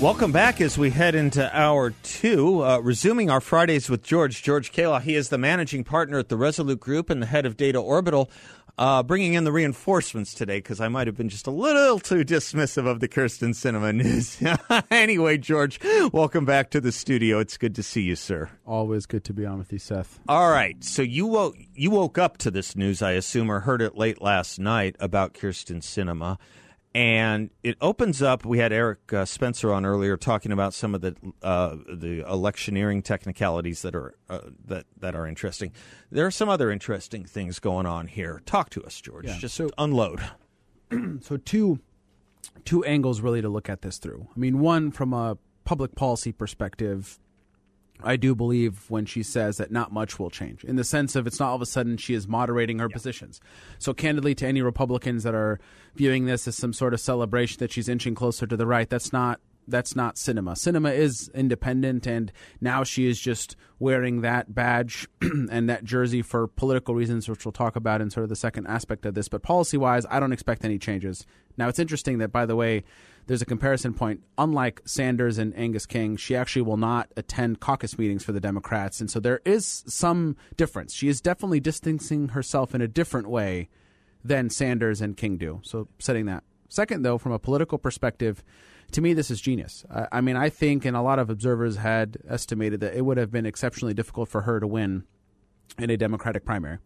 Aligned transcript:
Welcome 0.00 0.32
back 0.32 0.60
as 0.60 0.76
we 0.76 0.90
head 0.90 1.14
into 1.14 1.56
hour 1.56 1.92
two, 2.02 2.62
uh, 2.64 2.78
resuming 2.78 3.30
our 3.30 3.40
Fridays 3.40 3.88
with 3.88 4.02
George. 4.02 4.42
George 4.42 4.72
Khalaf, 4.72 5.02
he 5.02 5.14
is 5.14 5.28
the 5.28 5.38
managing 5.38 5.84
partner 5.84 6.18
at 6.18 6.28
the 6.28 6.36
Resolute 6.36 6.80
Group 6.80 7.10
and 7.10 7.22
the 7.22 7.26
head 7.26 7.46
of 7.46 7.56
Data 7.56 7.78
Orbital. 7.78 8.30
Uh, 8.76 9.04
bringing 9.04 9.34
in 9.34 9.44
the 9.44 9.52
reinforcements 9.52 10.34
today 10.34 10.58
because 10.58 10.80
I 10.80 10.88
might 10.88 11.06
have 11.06 11.16
been 11.16 11.28
just 11.28 11.46
a 11.46 11.52
little 11.52 12.00
too 12.00 12.24
dismissive 12.24 12.88
of 12.88 12.98
the 12.98 13.06
Kyrsten 13.06 13.50
Sinema 13.50 13.94
news. 13.94 14.36
anyway, 14.90 15.38
George, 15.38 15.78
welcome 16.12 16.44
back 16.44 16.70
to 16.70 16.80
the 16.80 16.90
studio. 16.90 17.38
It's 17.38 17.56
good 17.56 17.76
to 17.76 17.84
see 17.84 18.02
you, 18.02 18.16
sir. 18.16 18.50
Always 18.66 19.06
good 19.06 19.22
to 19.24 19.32
be 19.32 19.46
on 19.46 19.58
with 19.58 19.72
you, 19.72 19.78
Seth. 19.78 20.18
All 20.28 20.50
right, 20.50 20.82
so 20.82 21.02
you 21.02 21.26
woke 21.26 21.56
you 21.72 21.92
woke 21.92 22.18
up 22.18 22.36
to 22.38 22.50
this 22.50 22.74
news, 22.74 23.00
I 23.00 23.12
assume, 23.12 23.48
or 23.48 23.60
heard 23.60 23.80
it 23.80 23.96
late 23.96 24.20
last 24.20 24.58
night 24.58 24.96
about 24.98 25.34
Kyrsten 25.34 25.80
Sinema 25.80 26.38
and 26.94 27.50
it 27.64 27.76
opens 27.80 28.22
up. 28.22 28.46
We 28.46 28.58
had 28.58 28.72
Eric 28.72 29.12
uh, 29.12 29.24
Spencer 29.24 29.72
on 29.72 29.84
earlier 29.84 30.16
talking 30.16 30.52
about 30.52 30.74
some 30.74 30.94
of 30.94 31.00
the 31.00 31.16
uh, 31.42 31.76
the 31.92 32.24
electioneering 32.30 33.02
technicalities 33.02 33.82
that 33.82 33.96
are 33.96 34.14
uh, 34.30 34.40
that 34.66 34.86
that 34.98 35.16
are 35.16 35.26
interesting. 35.26 35.72
There 36.10 36.24
are 36.24 36.30
some 36.30 36.48
other 36.48 36.70
interesting 36.70 37.24
things 37.24 37.58
going 37.58 37.86
on 37.86 38.06
here. 38.06 38.42
Talk 38.46 38.70
to 38.70 38.82
us, 38.84 39.00
George. 39.00 39.26
Yeah. 39.26 39.38
Just 39.38 39.56
so, 39.56 39.70
unload. 39.76 40.20
so 41.20 41.36
two 41.36 41.80
two 42.64 42.84
angles 42.84 43.20
really 43.20 43.42
to 43.42 43.48
look 43.48 43.68
at 43.68 43.82
this 43.82 43.98
through. 43.98 44.28
I 44.34 44.38
mean, 44.38 44.60
one 44.60 44.92
from 44.92 45.12
a 45.12 45.36
public 45.64 45.96
policy 45.96 46.30
perspective, 46.30 47.18
I 48.02 48.16
do 48.16 48.34
believe 48.34 48.84
when 48.90 49.06
she 49.06 49.22
says 49.22 49.58
that 49.58 49.70
not 49.70 49.92
much 49.92 50.18
will 50.18 50.30
change 50.30 50.64
in 50.64 50.76
the 50.76 50.84
sense 50.84 51.14
of 51.14 51.26
it's 51.26 51.38
not 51.38 51.50
all 51.50 51.54
of 51.54 51.62
a 51.62 51.66
sudden 51.66 51.96
she 51.96 52.14
is 52.14 52.26
moderating 52.26 52.78
her 52.80 52.88
yeah. 52.90 52.94
positions. 52.94 53.40
So, 53.78 53.94
candidly, 53.94 54.34
to 54.36 54.46
any 54.46 54.62
Republicans 54.62 55.22
that 55.22 55.34
are 55.34 55.60
viewing 55.94 56.26
this 56.26 56.48
as 56.48 56.56
some 56.56 56.72
sort 56.72 56.92
of 56.92 57.00
celebration 57.00 57.58
that 57.60 57.72
she's 57.72 57.88
inching 57.88 58.14
closer 58.14 58.46
to 58.46 58.56
the 58.56 58.66
right, 58.66 58.88
that's 58.88 59.12
not 59.12 59.40
that's 59.66 59.96
not 59.96 60.16
Sinema. 60.16 60.52
Sinema 60.52 60.94
is 60.94 61.30
independent, 61.34 62.06
and 62.06 62.32
now 62.60 62.84
she 62.84 63.06
is 63.06 63.20
just 63.20 63.56
wearing 63.78 64.20
that 64.20 64.54
badge 64.54 65.08
and 65.22 65.68
that 65.68 65.84
jersey 65.84 66.22
for 66.22 66.46
political 66.48 66.94
reasons, 66.94 67.28
which 67.28 67.44
we'll 67.44 67.52
talk 67.52 67.76
about 67.76 68.00
in 68.00 68.10
sort 68.10 68.24
of 68.24 68.30
the 68.30 68.36
second 68.36 68.66
aspect 68.66 69.06
of 69.06 69.14
this. 69.14 69.28
But 69.28 69.42
policy 69.42 69.76
wise, 69.76 70.06
I 70.10 70.20
don't 70.20 70.32
expect 70.32 70.64
any 70.64 70.78
changes. 70.78 71.26
Now, 71.56 71.68
it's 71.68 71.78
interesting 71.78 72.18
that, 72.18 72.32
by 72.32 72.46
the 72.46 72.56
way, 72.56 72.84
there's 73.26 73.42
a 73.42 73.46
comparison 73.46 73.94
point. 73.94 74.22
Unlike 74.36 74.82
Sanders 74.84 75.38
and 75.38 75.56
Angus 75.56 75.86
King, 75.86 76.16
she 76.16 76.36
actually 76.36 76.62
will 76.62 76.76
not 76.76 77.10
attend 77.16 77.60
caucus 77.60 77.98
meetings 77.98 78.24
for 78.24 78.32
the 78.32 78.40
Democrats. 78.40 79.00
And 79.00 79.10
so 79.10 79.20
there 79.20 79.40
is 79.44 79.84
some 79.86 80.36
difference. 80.56 80.94
She 80.94 81.08
is 81.08 81.20
definitely 81.20 81.60
distancing 81.60 82.28
herself 82.28 82.74
in 82.74 82.80
a 82.80 82.88
different 82.88 83.28
way 83.28 83.68
than 84.22 84.50
Sanders 84.50 85.00
and 85.00 85.16
King 85.16 85.36
do. 85.36 85.60
So 85.62 85.88
setting 85.98 86.26
that. 86.26 86.44
Second, 86.68 87.02
though, 87.02 87.18
from 87.18 87.32
a 87.32 87.38
political 87.38 87.78
perspective, 87.78 88.42
to 88.92 89.00
me, 89.00 89.12
this 89.12 89.30
is 89.30 89.40
genius. 89.40 89.84
I, 89.90 90.08
I 90.12 90.20
mean, 90.20 90.36
I 90.36 90.48
think, 90.48 90.84
and 90.84 90.96
a 90.96 91.02
lot 91.02 91.18
of 91.18 91.30
observers 91.30 91.76
had 91.76 92.18
estimated 92.28 92.80
that 92.80 92.94
it 92.94 93.02
would 93.02 93.16
have 93.16 93.30
been 93.30 93.46
exceptionally 93.46 93.94
difficult 93.94 94.28
for 94.28 94.42
her 94.42 94.60
to 94.60 94.66
win 94.66 95.04
in 95.78 95.90
a 95.90 95.96
Democratic 95.96 96.44
primary 96.44 96.78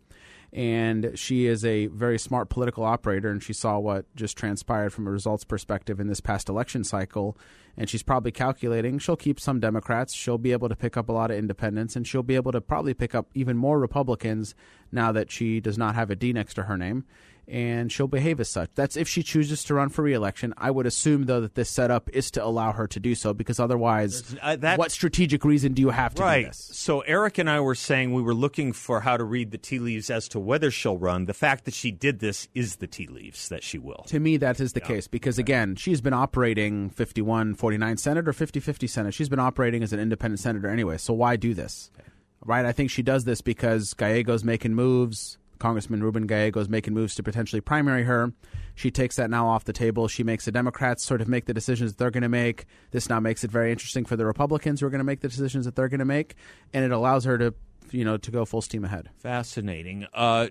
and 0.53 1.13
she 1.15 1.47
is 1.47 1.65
a 1.65 1.87
very 1.87 2.19
smart 2.19 2.49
political 2.49 2.85
operator 2.85 3.31
and 3.31 3.43
she 3.43 3.53
saw 3.53 3.79
what 3.79 4.05
just 4.17 4.37
transpired 4.37 4.93
from 4.93 5.07
a 5.07 5.11
results 5.11 5.45
perspective 5.45 6.01
in 6.01 6.07
this 6.07 6.21
past 6.21 6.49
election 6.49 6.85
cycle. 6.85 7.37
And 7.77 7.89
she's 7.89 8.03
probably 8.03 8.33
calculating 8.33 8.99
she'll 8.99 9.15
keep 9.15 9.39
some 9.39 9.61
democrats 9.61 10.13
she'll 10.13 10.37
be 10.37 10.51
able 10.51 10.69
to 10.69 10.75
pick 10.75 10.97
up 10.97 11.09
a 11.09 11.13
lot 11.13 11.31
of 11.31 11.37
independents 11.37 11.95
and 11.95 12.05
she'll 12.05 12.25
be 12.25 12.35
able 12.35 12.51
to 12.51 12.61
probably 12.61 12.93
pick 12.93 13.15
up 13.15 13.29
even 13.35 13.57
more 13.57 13.79
republicans 13.79 14.57
now 14.91 15.13
that 15.13 15.31
she 15.31 15.61
does 15.61 15.79
not 15.79 15.95
have 15.95 16.11
a 16.11 16.17
d 16.17 16.33
next 16.33 16.55
to 16.55 16.65
her 16.65 16.77
name 16.77 17.05
and 17.49 17.91
she'll 17.91 18.09
behave 18.09 18.41
as 18.41 18.49
such. 18.49 18.71
That's 18.75 18.97
if 18.97 19.09
she 19.09 19.23
chooses 19.23 19.65
to 19.65 19.75
run 19.75 19.89
for 19.89 20.03
reelection. 20.03 20.53
I 20.59 20.71
would 20.71 20.87
assume, 20.87 21.25
though, 21.25 21.41
that 21.41 21.55
this 21.55 21.71
setup 21.71 22.11
is 22.11 22.31
to 22.33 22.45
allow 22.45 22.73
her 22.73 22.87
to 22.89 23.01
do 23.01 23.15
so 23.15 23.33
because 23.33 23.59
otherwise, 23.59 24.37
uh, 24.43 24.57
that, 24.57 24.79
what 24.79 24.93
strategic 24.93 25.45
reason 25.45 25.73
do 25.73 25.81
you 25.81 25.89
have 25.89 26.15
to 26.17 26.23
right. 26.23 26.43
do 26.43 26.49
this? 26.49 26.71
So 26.73 27.01
Eric 27.01 27.39
and 27.39 27.49
I 27.49 27.61
were 27.61 27.75
saying 27.75 28.13
we 28.13 28.23
were 28.23 28.35
looking 28.35 28.73
for 28.73 29.01
how 29.01 29.17
to 29.17 29.25
read 29.25 29.51
the 29.51 29.59
tea 29.59 29.79
leaves 29.79 30.11
as 30.11 30.29
to 30.29 30.39
whether 30.39 30.71
she'll 30.71 30.99
run. 30.99 31.25
The 31.25 31.35
fact 31.35 31.65
that 31.65 31.75
she 31.75 31.91
did 31.91 32.21
this 32.21 32.49
is 32.55 32.77
the 32.77 32.87
tea 32.87 33.07
leaves 33.07 33.49
that 33.49 33.63
she 33.63 33.79
will. 33.79 34.05
To 34.09 34.21
me, 34.21 34.37
that 34.37 34.61
is 34.61 34.75
the 34.75 34.81
yeah. 34.81 34.87
case 34.87 35.09
because, 35.09 35.39
again, 35.39 35.75
she's 35.77 36.03
been 36.03 36.13
operating 36.13 36.91
51 36.91 37.55
49 37.55 37.97
Senate 37.97 38.29
or 38.29 38.35
50 38.35 38.61
50 38.61 38.87
Senate. 38.87 39.15
She's 39.15 39.31
been 39.31 39.39
operating 39.39 39.83
as 39.83 39.93
an 39.95 40.01
independent 40.01 40.41
senator 40.41 40.69
anyway. 40.69 40.99
So 40.99 41.15
why 41.15 41.37
do 41.37 41.55
this? 41.55 41.91
Okay. 41.99 42.09
Right? 42.45 42.65
I 42.65 42.73
think 42.73 42.91
she 42.91 43.03
does 43.03 43.25
this 43.25 43.41
because 43.41 43.95
Gallego's 43.95 44.45
making 44.45 44.75
moves 44.75 45.39
Congressman 45.59 46.03
Ruben 46.03 46.27
Gallego 46.27 46.61
is 46.61 46.69
making 46.69 46.95
moves 46.95 47.15
to 47.17 47.23
potentially 47.23 47.61
primary 47.61 48.05
her. 48.05 48.33
She 48.75 48.91
takes 48.91 49.17
that 49.17 49.31
now 49.31 49.49
off 49.49 49.65
the 49.65 49.73
table. 49.73 50.09
She 50.09 50.23
makes 50.23 50.45
the 50.45 50.53
Democrats 50.53 51.05
sort 51.05 51.21
of 51.21 51.29
make 51.29 51.47
the 51.47 51.55
decisions 51.55 51.95
they're 51.95 52.11
going 52.11 52.23
to 52.23 52.29
make. 52.29 52.67
This 52.91 53.09
now 53.09 53.21
makes 53.21 53.45
it 53.45 53.51
very 53.51 53.73
interesting 53.73 54.05
for 54.05 54.17
the 54.17 54.27
Republicans 54.27 54.81
who 54.81 54.87
are 54.87 54.91
going 54.91 55.01
to 55.01 55.05
make 55.05 55.21
the 55.21 55.29
decisions 55.29 55.65
that 55.65 55.77
they're 55.77 55.89
going 55.89 55.99
to 55.99 56.05
make, 56.05 56.35
and 56.73 56.85
it 56.85 56.93
allows 56.93 57.25
her 57.25 57.39
to 57.39 57.55
you 57.93 58.05
know 58.05 58.17
to 58.17 58.31
go 58.31 58.45
full 58.45 58.63
steam 58.63 58.85
ahead. 58.85 59.11
Fascinating. 59.19 60.07
Uh, 60.13 60.49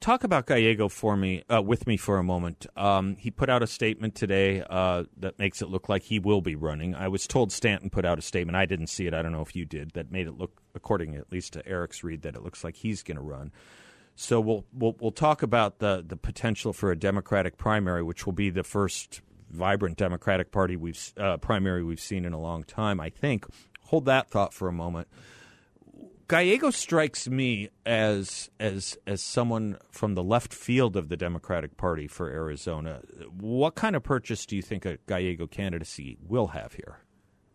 talk 0.00 0.24
about 0.24 0.46
Gallego 0.46 0.88
for 0.88 1.16
me 1.16 1.42
uh, 1.52 1.62
with 1.62 1.86
me 1.86 1.96
for 1.96 2.18
a 2.18 2.22
moment. 2.22 2.66
Um, 2.76 3.16
he 3.16 3.30
put 3.30 3.48
out 3.48 3.62
a 3.62 3.66
statement 3.66 4.14
today 4.14 4.62
uh, 4.68 5.04
that 5.18 5.38
makes 5.38 5.62
it 5.62 5.68
look 5.68 5.88
like 5.88 6.02
he 6.02 6.18
will 6.18 6.40
be 6.40 6.54
running. 6.54 6.94
I 6.94 7.08
was 7.08 7.26
told 7.26 7.52
Stanton 7.52 7.90
put 7.90 8.04
out 8.04 8.18
a 8.18 8.22
statement. 8.22 8.56
I 8.56 8.66
didn't 8.66 8.88
see 8.88 9.06
it. 9.06 9.14
I 9.14 9.22
don't 9.22 9.32
know 9.32 9.42
if 9.42 9.54
you 9.56 9.64
did. 9.64 9.92
That 9.92 10.10
made 10.10 10.26
it 10.26 10.36
look, 10.36 10.60
according 10.74 11.14
at 11.14 11.30
least 11.32 11.54
to 11.54 11.66
Eric's 11.66 12.04
read, 12.04 12.22
that 12.22 12.34
it 12.34 12.42
looks 12.42 12.64
like 12.64 12.76
he's 12.76 13.02
going 13.02 13.16
to 13.16 13.22
run. 13.22 13.52
So 14.16 14.40
we'll 14.40 14.64
we'll 14.72 14.96
we'll 15.00 15.12
talk 15.12 15.42
about 15.42 15.78
the 15.78 16.04
the 16.06 16.16
potential 16.16 16.72
for 16.72 16.90
a 16.90 16.96
Democratic 16.96 17.56
primary, 17.56 18.02
which 18.02 18.26
will 18.26 18.32
be 18.32 18.50
the 18.50 18.64
first 18.64 19.22
vibrant 19.50 19.96
Democratic 19.96 20.52
Party 20.52 20.76
we've 20.76 21.12
uh, 21.16 21.36
primary 21.38 21.82
we've 21.82 22.00
seen 22.00 22.24
in 22.24 22.32
a 22.32 22.40
long 22.40 22.64
time. 22.64 23.00
I 23.00 23.10
think. 23.10 23.46
Hold 23.86 24.06
that 24.06 24.30
thought 24.30 24.54
for 24.54 24.68
a 24.68 24.72
moment. 24.72 25.08
Gallego 26.26 26.70
strikes 26.70 27.28
me 27.28 27.68
as 27.84 28.50
as 28.58 28.96
as 29.06 29.20
someone 29.20 29.78
from 29.90 30.14
the 30.14 30.22
left 30.22 30.54
field 30.54 30.96
of 30.96 31.08
the 31.08 31.16
Democratic 31.16 31.76
Party 31.76 32.06
for 32.06 32.30
Arizona. 32.30 33.02
What 33.38 33.74
kind 33.74 33.94
of 33.94 34.02
purchase 34.02 34.46
do 34.46 34.56
you 34.56 34.62
think 34.62 34.86
a 34.86 34.98
Gallego 35.06 35.46
candidacy 35.46 36.16
will 36.26 36.48
have 36.48 36.74
here? 36.74 37.00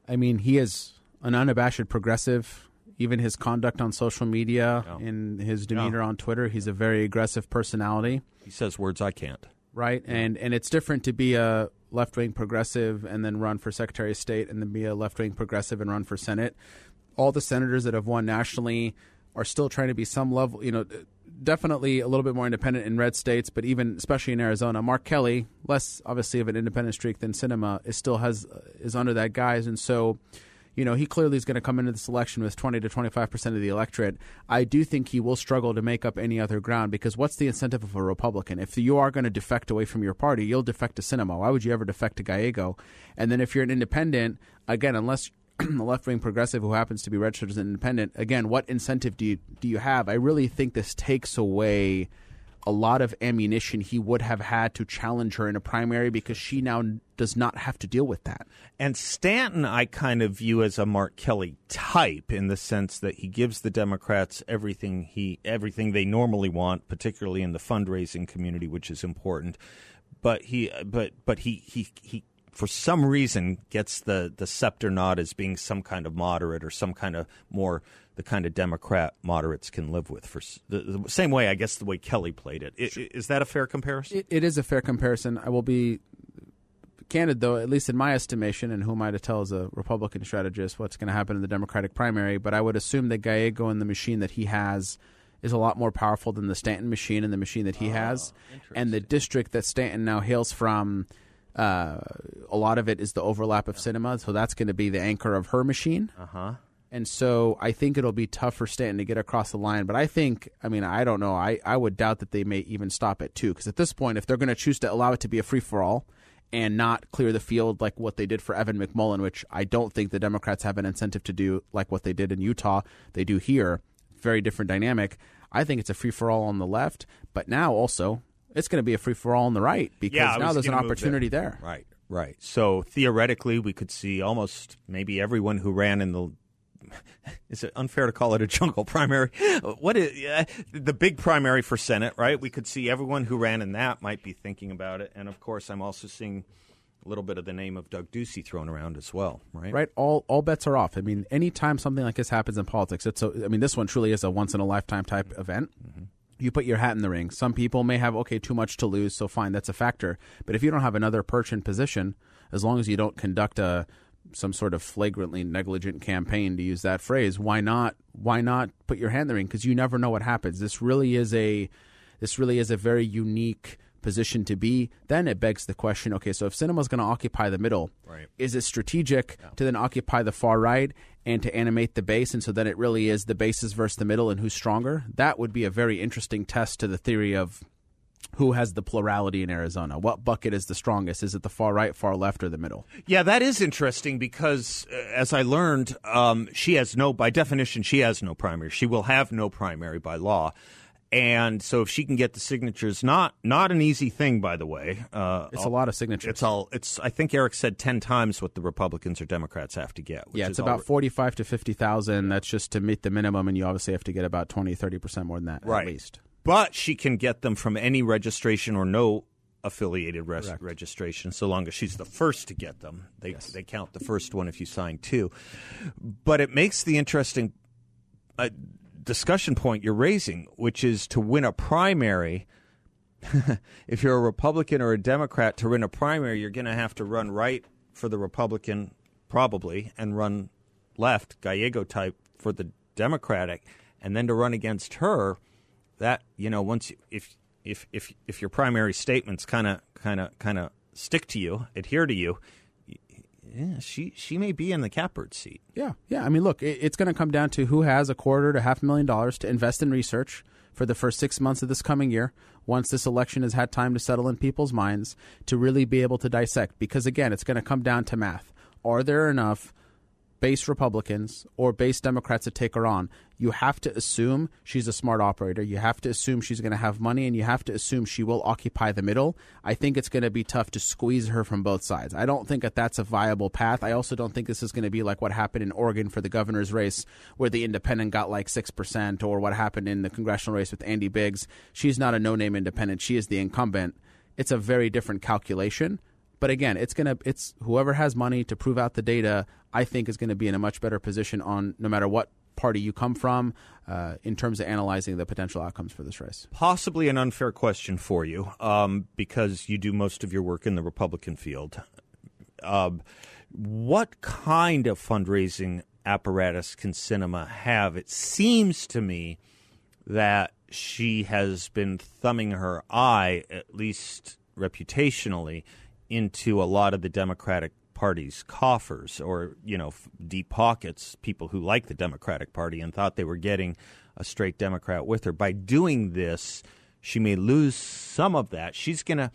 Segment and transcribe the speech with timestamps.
[0.08, 0.94] I mean, he is
[1.24, 2.69] an unabashed progressive
[3.00, 5.08] even his conduct on social media yeah.
[5.08, 6.08] and his demeanor yeah.
[6.08, 6.50] on Twitter.
[6.50, 8.22] He's a very aggressive personality.
[8.44, 9.44] He says words I can't.
[9.74, 10.16] Right, yeah.
[10.16, 14.12] and and it's different to be a left wing progressive and then run for Secretary
[14.12, 16.56] of State, and then be a left wing progressive and run for Senate.
[17.16, 18.96] All the senators that have won nationally
[19.36, 20.86] are still trying to be some level, you know,
[21.44, 25.04] definitely a little bit more independent in red states, but even especially in Arizona, Mark
[25.04, 28.46] Kelly, less obviously of an independent streak than Sinema, is still has
[28.80, 30.18] is under that guise, and so
[30.80, 33.30] you know, he clearly is going to come into this election with 20 to 25
[33.30, 34.16] percent of the electorate.
[34.48, 37.48] I do think he will struggle to make up any other ground because what's the
[37.48, 38.60] incentive of a Republican?
[38.60, 41.38] If you are going to defect away from your party, you'll defect to Sinema.
[41.38, 42.78] Why would you ever defect to Gallego?
[43.18, 44.40] And then if you're an independent,
[44.70, 48.48] again, unless a left wing progressive who happens to be registered as an independent, again,
[48.48, 50.08] what incentive do you do you have?
[50.08, 52.08] I really think this takes away
[52.70, 56.38] a lot of ammunition he would have had to challenge her in a primary because
[56.38, 56.84] she now
[57.18, 58.46] does not have to deal with that.
[58.78, 63.16] And Stanton, I kind of view as a Mark Kelly type in the sense that
[63.16, 68.68] he gives the Democrats everything he everything they normally want, particularly in the fundraising community,
[68.68, 69.58] which is important.
[70.22, 75.18] But he, but but he he he for some reason gets the the scepter nod
[75.18, 77.82] as being some kind of moderate or some kind of more
[78.20, 80.26] the kind of Democrat moderates can live with.
[80.26, 82.74] For the, the same way, I guess the way Kelly played it.
[82.76, 84.18] Is, is that a fair comparison?
[84.18, 85.38] It, it is a fair comparison.
[85.38, 86.00] I will be
[87.08, 89.70] candid, though, at least in my estimation, and who am I to tell as a
[89.72, 92.38] Republican strategist what's going to happen in the Democratic primary?
[92.38, 94.98] But I would assume that Gallego and the machine that he has
[95.42, 97.94] is a lot more powerful than the Stanton machine and the machine that he Ah,
[97.94, 98.34] has.
[98.76, 101.08] And the district that Stanton now hails from,
[101.56, 102.00] uh,
[102.50, 104.20] a lot of it is the overlap of Sinema.
[104.20, 106.12] So that's going to be the anchor of her machine.
[106.20, 106.54] Uh huh.
[106.92, 109.86] And so I think it'll be tough for Stanton to get across the line.
[109.86, 111.36] But I think, I mean, I don't know.
[111.36, 113.50] I, I would doubt that they may even stop at two.
[113.50, 115.44] Because at this point, if they're going to choose to allow it to be a
[115.44, 116.06] free for all
[116.52, 119.94] and not clear the field like what they did for Evan McMullin, which I don't
[119.94, 122.82] think the Democrats have an incentive to do like what they did in Utah,
[123.14, 123.82] they do here.
[124.20, 125.18] Very different dynamic.
[125.52, 127.06] I think it's a free for all on the left.
[127.34, 128.24] But now also,
[128.56, 130.66] it's going to be a free for all on the right because Yeah, now there's
[130.66, 131.60] an gonna move opportunity there.
[131.62, 132.36] Right, right.
[132.40, 136.32] So theoretically, we could see almost maybe everyone who ran in the.
[137.50, 139.32] Is it unfair to call it a jungle primary?
[139.80, 142.14] What is uh, the big primary for Senate?
[142.18, 145.28] Right, we could see everyone who ran in that might be thinking about it, and
[145.28, 146.46] of course, I'm also seeing
[147.06, 149.42] a little bit of the name of Doug Ducey thrown around as well.
[149.54, 149.90] Right, right?
[149.96, 150.98] All all bets are off.
[150.98, 153.88] I mean, anytime something like this happens in politics, it's a, I mean, this one
[153.88, 155.72] truly is a once in a lifetime type event.
[156.38, 157.32] You put your hat in the ring.
[157.32, 160.18] Some people may have okay too much to lose, so fine, that's a factor.
[160.46, 162.16] But if you don't have another perch in position,
[162.52, 163.86] as long as you don't conduct a
[164.34, 168.98] some sort of flagrantly negligent campaign to use that phrase, why not why not put
[168.98, 170.60] your hand in the ring because you never know what happens.
[170.60, 171.70] This really is a
[172.20, 174.90] this really is a very unique position to be.
[175.08, 178.28] Then it begs the question, okay, so if Sinema's going to occupy the middle, Right.
[178.38, 180.92] is it strategic to then occupy the far right
[181.26, 184.06] and to animate the base and so then it really is the bases versus the
[184.06, 185.04] middle and who's stronger?
[185.16, 187.62] That would be a very interesting test to the theory of
[188.36, 190.00] who has the plurality in Arizona.
[190.00, 191.24] What bucket is the strongest?
[191.24, 192.86] Is it the far right, far left, or the middle?
[193.06, 197.84] Yeah, that is interesting because, uh, as I learned, um, she has no, by definition,
[197.84, 198.70] she has no primary.
[198.70, 200.54] She will have no primary by law.
[201.12, 204.68] And so, if she can get the signatures, not not an easy thing, by the
[204.68, 205.04] way.
[205.12, 206.30] Uh, It's a lot of signatures.
[206.30, 206.70] It's all.
[206.72, 207.00] It's.
[207.00, 210.28] I think Eric said ten times what the Republicans or Democrats have to get.
[210.28, 212.30] Which yeah, it's about al- 45 to 50,000.
[212.30, 215.26] That's just to meet the minimum, and you obviously have to get about 20, 30%
[215.26, 215.82] more than that right.
[215.82, 216.20] at least.
[216.44, 219.26] But she can get them from any registration or no
[219.64, 223.08] affiliated res- registration, so long as she's the first to get them.
[223.20, 225.32] They they count the first one if you sign two.
[226.00, 227.54] But it makes the interesting
[228.38, 228.50] uh,
[229.04, 232.48] discussion point you're raising, which is to win a primary.
[233.88, 236.96] if you're a Republican or a Democrat, to win a primary, you're going to have
[236.96, 238.94] to run right for the Republican,
[239.28, 240.50] probably, and run
[240.98, 243.64] left, Gallego type, for the Democratic,
[244.02, 245.38] and then to run against her.
[246.00, 250.20] That you know, once you, if if if if your primary statements kind of kind
[250.20, 252.40] of kind of stick to you, adhere to you,
[253.56, 255.62] yeah, she she may be in the catbird seat.
[255.76, 256.24] Yeah, yeah.
[256.24, 258.62] I mean, look, it, it's going to come down to who has a quarter to
[258.62, 260.44] half a million dollars to invest in research
[260.74, 262.34] for the first six months of this coming year.
[262.66, 265.16] Once this election has had time to settle in people's minds,
[265.48, 268.54] to really be able to dissect, because again, it's going to come down to math.
[268.86, 269.74] Are there enough
[270.40, 273.10] base Republicans or base Democrats to take her on?
[273.38, 275.62] You have to assume she's a smart operator.
[275.62, 278.24] You have to assume she's going to have money, and you have to assume she
[278.24, 279.38] will occupy the middle.
[279.64, 282.14] I think it's going to be tough to squeeze her from both sides.
[282.14, 283.84] I don't think that that's a viable path.
[283.84, 286.22] I also don't think this is going to be like what happened in Oregon for
[286.22, 287.06] the governor's race,
[287.38, 291.08] where the independent got like 6%, or what happened in the congressional race with Andy
[291.08, 291.48] Biggs.
[291.72, 293.96] She's not a no name independent, she is the incumbent.
[294.38, 296.00] It's a very different calculation.
[296.40, 299.46] But again, it's gonna it's whoever has money to prove out the data.
[299.74, 302.32] I think is going to be in a much better position on no matter what
[302.56, 303.54] party you come from
[303.88, 306.48] uh, in terms of analyzing the potential outcomes for this race.
[306.52, 310.76] Possibly an unfair question for you, um, because you do most of your work in
[310.76, 311.82] the Republican field.
[312.62, 313.02] Um,
[313.52, 317.96] what kind of fundraising apparatus can Sinema have?
[317.96, 319.40] It seems to me
[320.06, 325.64] that she has been thumbing her eye, at least reputationally,
[326.10, 329.94] into a lot of the Democratic Party's coffers or, you know,
[330.26, 333.76] deep pockets, people who like the Democratic Party and thought they were getting
[334.16, 335.32] a straight Democrat with her.
[335.32, 336.64] By doing this,
[337.02, 338.76] she may lose some of that.
[338.76, 339.32] She's going to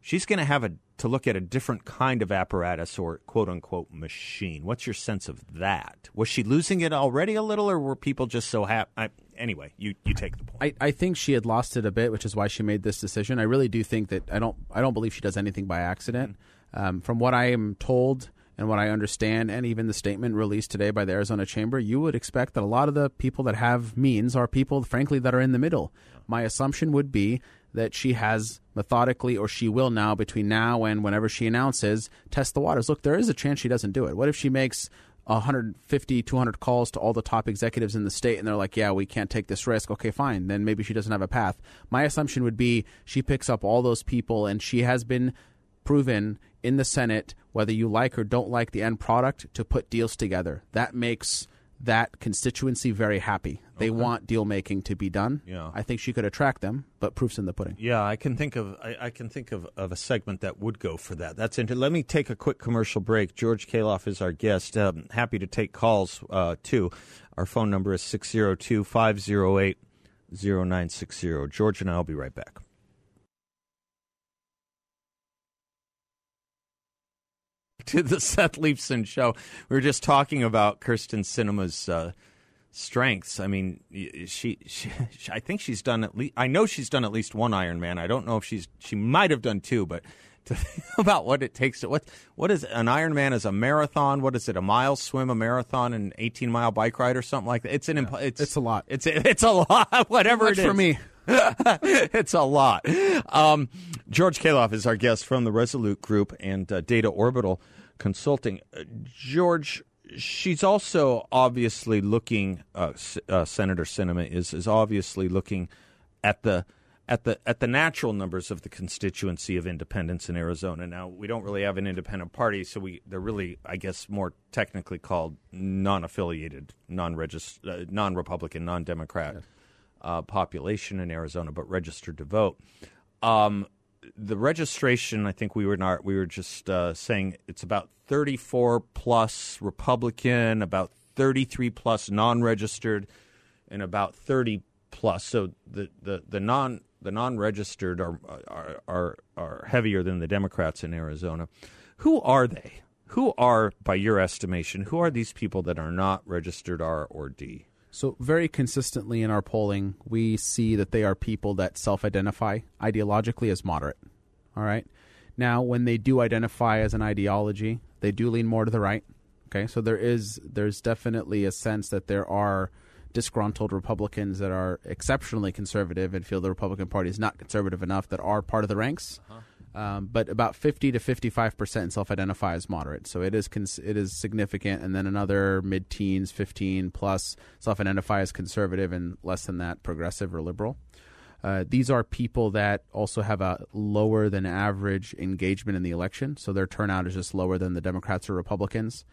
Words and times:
she's 0.00 0.26
going 0.26 0.38
to 0.38 0.44
have 0.44 0.64
a 0.64 0.72
to 0.98 1.08
look 1.08 1.26
at 1.26 1.36
a 1.36 1.40
different 1.40 1.84
kind 1.84 2.22
of 2.22 2.32
apparatus 2.32 2.98
or 2.98 3.18
quote 3.26 3.48
unquote 3.48 3.88
machine. 3.90 4.64
What's 4.64 4.86
your 4.86 4.94
sense 4.94 5.28
of 5.28 5.40
that? 5.54 6.08
Was 6.14 6.28
she 6.28 6.42
losing 6.42 6.80
it 6.80 6.92
already 6.92 7.34
a 7.34 7.42
little, 7.42 7.68
or 7.68 7.78
were 7.78 7.96
people 7.96 8.26
just 8.26 8.48
so 8.48 8.64
happy? 8.64 8.90
Anyway, 9.36 9.72
you 9.76 9.94
you 10.04 10.14
take 10.14 10.38
the 10.38 10.44
point. 10.44 10.74
I, 10.80 10.86
I 10.86 10.90
think 10.90 11.16
she 11.16 11.32
had 11.32 11.44
lost 11.44 11.76
it 11.76 11.84
a 11.84 11.90
bit, 11.90 12.10
which 12.10 12.24
is 12.24 12.34
why 12.34 12.48
she 12.48 12.62
made 12.62 12.82
this 12.82 13.00
decision. 13.00 13.38
I 13.38 13.42
really 13.42 13.68
do 13.68 13.82
think 13.84 14.08
that 14.08 14.30
I 14.30 14.38
don't 14.38 14.56
I 14.72 14.80
don't 14.80 14.94
believe 14.94 15.14
she 15.14 15.20
does 15.20 15.36
anything 15.36 15.66
by 15.66 15.80
accident. 15.80 16.36
Um, 16.72 17.00
from 17.00 17.18
what 17.18 17.34
I 17.34 17.52
am 17.52 17.76
told 17.78 18.30
and 18.58 18.68
what 18.68 18.78
I 18.78 18.88
understand, 18.88 19.50
and 19.50 19.66
even 19.66 19.86
the 19.86 19.92
statement 19.92 20.34
released 20.34 20.70
today 20.70 20.90
by 20.90 21.04
the 21.04 21.12
Arizona 21.12 21.44
Chamber, 21.44 21.78
you 21.78 22.00
would 22.00 22.14
expect 22.14 22.54
that 22.54 22.62
a 22.62 22.66
lot 22.66 22.88
of 22.88 22.94
the 22.94 23.10
people 23.10 23.44
that 23.44 23.54
have 23.54 23.96
means 23.96 24.34
are 24.34 24.48
people, 24.48 24.82
frankly, 24.82 25.18
that 25.18 25.34
are 25.34 25.40
in 25.40 25.52
the 25.52 25.58
middle. 25.58 25.92
My 26.26 26.42
assumption 26.42 26.90
would 26.92 27.12
be 27.12 27.42
that 27.74 27.92
she 27.92 28.14
has 28.14 28.60
methodically, 28.76 29.36
or 29.36 29.48
she 29.48 29.68
will 29.68 29.90
now 29.90 30.14
between 30.14 30.46
now 30.46 30.84
and 30.84 31.02
whenever 31.02 31.28
she 31.28 31.48
announces, 31.48 32.08
test 32.30 32.54
the 32.54 32.60
waters. 32.60 32.88
Look, 32.88 33.02
there 33.02 33.18
is 33.18 33.28
a 33.28 33.34
chance 33.34 33.58
she 33.58 33.68
doesn't 33.68 33.92
do 33.92 34.06
it. 34.06 34.16
What 34.16 34.28
if 34.28 34.36
she 34.36 34.48
makes 34.48 34.88
150, 35.24 36.22
200 36.22 36.60
calls 36.60 36.90
to 36.92 37.00
all 37.00 37.12
the 37.12 37.22
top 37.22 37.48
executives 37.48 37.96
in 37.96 38.04
the 38.04 38.10
state 38.10 38.38
and 38.38 38.46
they're 38.46 38.54
like, 38.54 38.76
yeah, 38.76 38.92
we 38.92 39.06
can't 39.06 39.30
take 39.30 39.48
this 39.48 39.66
risk. 39.66 39.90
Okay, 39.90 40.12
fine. 40.12 40.46
Then 40.46 40.64
maybe 40.64 40.84
she 40.84 40.94
doesn't 40.94 41.10
have 41.10 41.22
a 41.22 41.26
path. 41.26 41.60
My 41.90 42.04
assumption 42.04 42.44
would 42.44 42.56
be 42.56 42.84
she 43.04 43.22
picks 43.22 43.48
up 43.48 43.64
all 43.64 43.82
those 43.82 44.04
people 44.04 44.46
and 44.46 44.62
she 44.62 44.82
has 44.82 45.02
been 45.02 45.32
proven 45.82 46.38
in 46.62 46.76
the 46.76 46.84
Senate, 46.84 47.34
whether 47.52 47.72
you 47.72 47.88
like 47.88 48.16
or 48.18 48.24
don't 48.24 48.50
like 48.50 48.70
the 48.70 48.82
end 48.82 49.00
product, 49.00 49.52
to 49.54 49.64
put 49.64 49.90
deals 49.90 50.14
together. 50.16 50.62
That 50.72 50.94
makes 50.94 51.48
that 51.80 52.20
constituency 52.20 52.90
very 52.90 53.18
happy. 53.18 53.60
They 53.78 53.90
want 53.90 54.26
deal 54.26 54.46
making 54.46 54.82
to 54.82 54.96
be 54.96 55.10
done. 55.10 55.42
Yeah. 55.46 55.70
I 55.74 55.82
think 55.82 56.00
she 56.00 56.12
could 56.12 56.24
attract 56.24 56.62
them, 56.62 56.86
but 56.98 57.14
proof's 57.14 57.38
in 57.38 57.44
the 57.44 57.52
pudding. 57.52 57.76
Yeah, 57.78 58.02
I 58.02 58.16
can 58.16 58.36
think 58.36 58.56
of 58.56 58.74
I, 58.82 58.96
I 59.00 59.10
can 59.10 59.28
think 59.28 59.52
of, 59.52 59.66
of 59.76 59.92
a 59.92 59.96
segment 59.96 60.40
that 60.40 60.58
would 60.58 60.78
go 60.78 60.96
for 60.96 61.14
that. 61.16 61.36
That's 61.36 61.58
into. 61.58 61.74
Let 61.74 61.92
me 61.92 62.02
take 62.02 62.30
a 62.30 62.36
quick 62.36 62.58
commercial 62.58 63.00
break. 63.00 63.34
George 63.34 63.66
Khalaf 63.66 64.06
is 64.06 64.22
our 64.22 64.32
guest. 64.32 64.76
Um, 64.76 65.06
happy 65.10 65.38
to 65.38 65.46
take 65.46 65.72
calls 65.72 66.24
uh, 66.30 66.56
too. 66.62 66.90
Our 67.36 67.44
phone 67.44 67.68
number 67.68 67.92
is 67.92 68.00
602 68.02 68.82
508 68.84 69.76
0960. 70.32 71.48
George 71.48 71.80
and 71.80 71.90
I 71.90 71.96
will 71.96 72.04
be 72.04 72.14
right 72.14 72.34
back. 72.34 72.58
To 77.86 78.02
the 78.02 78.20
Seth 78.20 78.52
Leibsohn 78.52 79.06
show. 79.06 79.34
We 79.68 79.76
were 79.76 79.80
just 79.80 80.02
talking 80.02 80.42
about 80.42 80.80
Kyrsten 80.80 81.20
Sinema's 81.20 81.88
uh, 81.88 82.12
strengths. 82.72 83.40
I 83.40 83.46
mean, 83.46 83.80
she, 84.26 84.58
she, 84.66 84.90
I 85.32 85.40
think 85.40 85.60
she's 85.60 85.82
done 85.82 86.04
at 86.04 86.16
least. 86.16 86.32
I 86.36 86.46
know 86.46 86.66
she's 86.66 86.90
done 86.90 87.04
at 87.04 87.12
least 87.12 87.34
one 87.34 87.52
Ironman. 87.52 87.98
I 87.98 88.06
don't 88.06 88.26
know 88.26 88.36
if 88.36 88.44
she's. 88.44 88.68
She 88.78 88.96
might 88.96 89.30
have 89.30 89.42
done 89.42 89.60
two, 89.60 89.86
but 89.86 90.02
to 90.46 90.54
think 90.54 90.84
about 90.98 91.26
what 91.26 91.42
it 91.42 91.54
takes 91.54 91.80
to 91.80 91.88
what 91.88 92.04
what 92.36 92.50
is 92.52 92.62
an 92.64 92.86
Ironman 92.86 93.32
is 93.32 93.44
a 93.44 93.52
marathon. 93.52 94.20
What 94.20 94.36
is 94.36 94.48
it? 94.48 94.56
A 94.56 94.62
mile 94.62 94.94
swim, 94.96 95.30
a 95.30 95.34
marathon, 95.34 95.92
an 95.92 96.12
eighteen 96.18 96.50
mile 96.50 96.70
bike 96.70 96.98
ride, 96.98 97.16
or 97.16 97.22
something 97.22 97.48
like 97.48 97.62
that. 97.62 97.74
It's 97.74 97.88
an. 97.88 97.98
imp- 97.98 98.14
It's 98.20 98.40
It's 98.40 98.56
a 98.56 98.60
lot. 98.60 98.84
It's 98.88 99.06
it's 99.06 99.42
a 99.42 99.50
lot. 99.50 100.06
Whatever 100.08 100.48
it 100.48 100.58
is 100.58 100.64
for 100.64 100.74
me. 100.74 100.98
it's 101.28 102.34
a 102.34 102.42
lot. 102.42 102.86
Um, 103.34 103.68
George 104.08 104.38
Khalaf 104.38 104.72
is 104.72 104.86
our 104.86 104.94
guest 104.94 105.24
from 105.26 105.42
the 105.42 105.50
Resolute 105.50 106.00
Group 106.00 106.32
and 106.38 106.70
uh, 106.70 106.80
Data 106.82 107.08
Orbital 107.08 107.60
Consulting. 107.98 108.60
Uh, 108.76 108.84
George, 109.04 109.82
she's 110.16 110.62
also 110.62 111.26
obviously 111.32 112.00
looking. 112.00 112.62
Uh, 112.74 112.92
S- 112.94 113.18
uh, 113.28 113.44
Senator 113.44 113.84
Sinema 113.84 114.30
is 114.30 114.52
is 114.52 114.66
obviously 114.66 115.28
looking 115.28 115.68
at 116.22 116.42
the 116.42 116.64
at 117.08 117.24
the 117.24 117.38
at 117.46 117.60
the 117.60 117.66
natural 117.66 118.12
numbers 118.12 118.50
of 118.50 118.62
the 118.62 118.68
constituency 118.68 119.56
of 119.56 119.66
independents 119.66 120.28
in 120.28 120.36
Arizona. 120.36 120.86
Now 120.86 121.08
we 121.08 121.26
don't 121.26 121.42
really 121.42 121.62
have 121.62 121.78
an 121.78 121.86
independent 121.86 122.32
party, 122.32 122.64
so 122.64 122.80
we 122.80 123.00
they're 123.06 123.20
really, 123.20 123.58
I 123.64 123.76
guess, 123.76 124.08
more 124.08 124.32
technically 124.52 124.98
called 124.98 125.36
non-affiliated, 125.52 126.74
non-regist- 126.88 127.66
uh, 127.66 127.86
non-Republican, 127.90 128.64
non-Democrat 128.64 129.36
uh, 130.02 130.22
population 130.22 131.00
in 131.00 131.10
Arizona, 131.10 131.52
but 131.52 131.68
registered 131.68 132.18
to 132.18 132.24
vote. 132.24 132.58
Um, 133.22 133.66
the 134.16 134.36
registration, 134.36 135.26
I 135.26 135.32
think 135.32 135.56
we 135.56 135.66
were 135.66 135.76
not, 135.76 136.04
we 136.04 136.16
were 136.16 136.26
just 136.26 136.68
uh, 136.68 136.94
saying 136.94 137.36
it's 137.46 137.62
about 137.62 137.90
34 138.06 138.80
plus 138.80 139.58
Republican, 139.60 140.62
about 140.62 140.92
33 141.16 141.70
plus 141.70 142.10
non-registered, 142.10 143.06
and 143.68 143.82
about 143.82 144.14
30 144.14 144.62
plus. 144.90 145.24
So 145.24 145.50
the 145.66 145.88
the, 146.02 146.22
the 146.28 146.40
non 146.40 146.80
the 147.02 147.10
non-registered 147.10 148.00
are, 148.00 148.18
are 148.48 148.82
are 148.88 149.16
are 149.36 149.64
heavier 149.68 150.02
than 150.02 150.18
the 150.18 150.28
Democrats 150.28 150.84
in 150.84 150.94
Arizona. 150.94 151.48
Who 151.98 152.20
are 152.22 152.46
they? 152.46 152.80
Who 153.10 153.32
are, 153.38 153.72
by 153.84 153.94
your 153.94 154.18
estimation, 154.18 154.82
who 154.82 154.98
are 154.98 155.10
these 155.10 155.32
people 155.32 155.62
that 155.62 155.78
are 155.78 155.92
not 155.92 156.22
registered 156.26 156.82
R 156.82 157.06
or 157.08 157.28
D? 157.28 157.66
So, 157.90 158.16
very 158.20 158.48
consistently 158.48 159.22
in 159.22 159.30
our 159.30 159.42
polling, 159.42 159.94
we 160.04 160.36
see 160.36 160.76
that 160.76 160.90
they 160.90 161.04
are 161.04 161.14
people 161.14 161.54
that 161.54 161.78
self 161.78 162.04
identify 162.04 162.60
ideologically 162.80 163.50
as 163.50 163.64
moderate. 163.64 163.96
All 164.56 164.64
right. 164.64 164.86
Now, 165.36 165.62
when 165.62 165.84
they 165.84 165.98
do 165.98 166.20
identify 166.20 166.80
as 166.80 166.94
an 166.94 167.02
ideology, 167.02 167.80
they 168.00 168.12
do 168.12 168.30
lean 168.30 168.46
more 168.46 168.64
to 168.64 168.70
the 168.70 168.80
right. 168.80 169.04
Okay. 169.48 169.66
So, 169.66 169.80
there 169.80 169.96
is, 169.96 170.40
there's 170.44 170.80
definitely 170.80 171.44
a 171.44 171.52
sense 171.52 171.88
that 171.88 172.06
there 172.06 172.26
are 172.28 172.70
disgruntled 173.16 173.72
Republicans 173.72 174.38
that 174.40 174.50
are 174.50 174.78
exceptionally 174.84 175.50
conservative 175.50 176.12
and 176.12 176.26
feel 176.26 176.42
the 176.42 176.50
Republican 176.50 176.86
Party 176.86 177.08
is 177.08 177.18
not 177.18 177.38
conservative 177.38 177.82
enough 177.82 178.06
that 178.08 178.20
are 178.20 178.42
part 178.42 178.62
of 178.62 178.68
the 178.68 178.76
ranks. 178.76 179.20
Uh-huh. 179.30 179.40
Um, 179.76 180.08
but 180.10 180.30
about 180.30 180.56
50 180.56 180.90
to 180.92 180.98
55 180.98 181.58
percent 181.58 181.92
self-identify 181.92 182.54
as 182.54 182.66
moderate, 182.70 183.06
so 183.06 183.20
it 183.20 183.34
is 183.34 183.46
cons- 183.46 183.78
it 183.78 183.94
is 183.94 184.16
significant. 184.16 184.82
And 184.82 184.94
then 184.94 185.06
another 185.06 185.60
mid-teens, 185.60 186.32
15 186.32 186.90
plus, 186.92 187.36
self-identify 187.58 188.20
as 188.20 188.32
conservative, 188.32 188.90
and 188.90 189.18
less 189.22 189.44
than 189.44 189.58
that, 189.58 189.82
progressive 189.82 190.34
or 190.34 190.40
liberal. 190.40 190.78
Uh, 191.44 191.62
these 191.68 191.90
are 191.90 192.02
people 192.02 192.50
that 192.52 192.84
also 192.90 193.20
have 193.20 193.42
a 193.42 193.66
lower 193.74 194.30
than 194.30 194.46
average 194.46 195.14
engagement 195.18 195.76
in 195.76 195.82
the 195.82 195.90
election, 195.90 196.38
so 196.38 196.54
their 196.54 196.66
turnout 196.66 197.06
is 197.06 197.12
just 197.12 197.34
lower 197.34 197.58
than 197.58 197.74
the 197.74 197.82
Democrats 197.82 198.30
or 198.30 198.34
Republicans. 198.34 199.04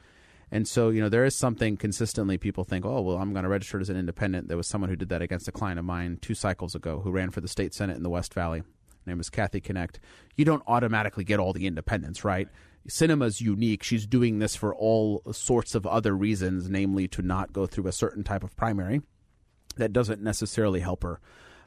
And 0.49 0.65
so, 0.65 0.89
you 0.91 1.01
know, 1.01 1.09
there 1.09 1.25
is 1.25 1.35
something 1.35 1.75
consistently 1.75 2.37
people 2.37 2.63
think, 2.63 2.85
oh, 2.85 3.01
well, 3.01 3.17
I'm 3.17 3.33
going 3.33 3.43
to 3.43 3.49
register 3.49 3.81
as 3.81 3.89
an 3.89 3.97
independent. 3.97 4.47
There 4.47 4.55
was 4.55 4.67
someone 4.67 4.89
who 4.89 4.95
did 4.95 5.09
that 5.09 5.21
against 5.21 5.47
a 5.49 5.51
client 5.51 5.77
of 5.77 5.83
mine 5.83 6.19
two 6.21 6.35
cycles 6.35 6.73
ago 6.73 7.01
who 7.01 7.11
ran 7.11 7.31
for 7.31 7.41
the 7.41 7.47
state 7.47 7.73
senate 7.73 7.97
in 7.97 8.03
the 8.03 8.09
West 8.09 8.33
Valley. 8.33 8.63
Her 9.05 9.11
name 9.11 9.19
is 9.19 9.29
Kathy 9.29 9.61
Connect. 9.61 9.99
You 10.35 10.45
don't 10.45 10.63
automatically 10.67 11.23
get 11.23 11.39
all 11.39 11.53
the 11.53 11.67
independence, 11.67 12.23
right? 12.23 12.47
Sinema's 12.87 13.41
unique. 13.41 13.83
She's 13.83 14.05
doing 14.05 14.39
this 14.39 14.55
for 14.55 14.75
all 14.75 15.21
sorts 15.31 15.75
of 15.75 15.85
other 15.87 16.15
reasons, 16.15 16.69
namely 16.69 17.07
to 17.09 17.21
not 17.21 17.53
go 17.53 17.65
through 17.65 17.87
a 17.87 17.93
certain 17.93 18.23
type 18.23 18.43
of 18.43 18.55
primary. 18.55 19.01
That 19.77 19.93
doesn't 19.93 20.21
necessarily 20.21 20.81
help 20.81 21.03
her. 21.03 21.19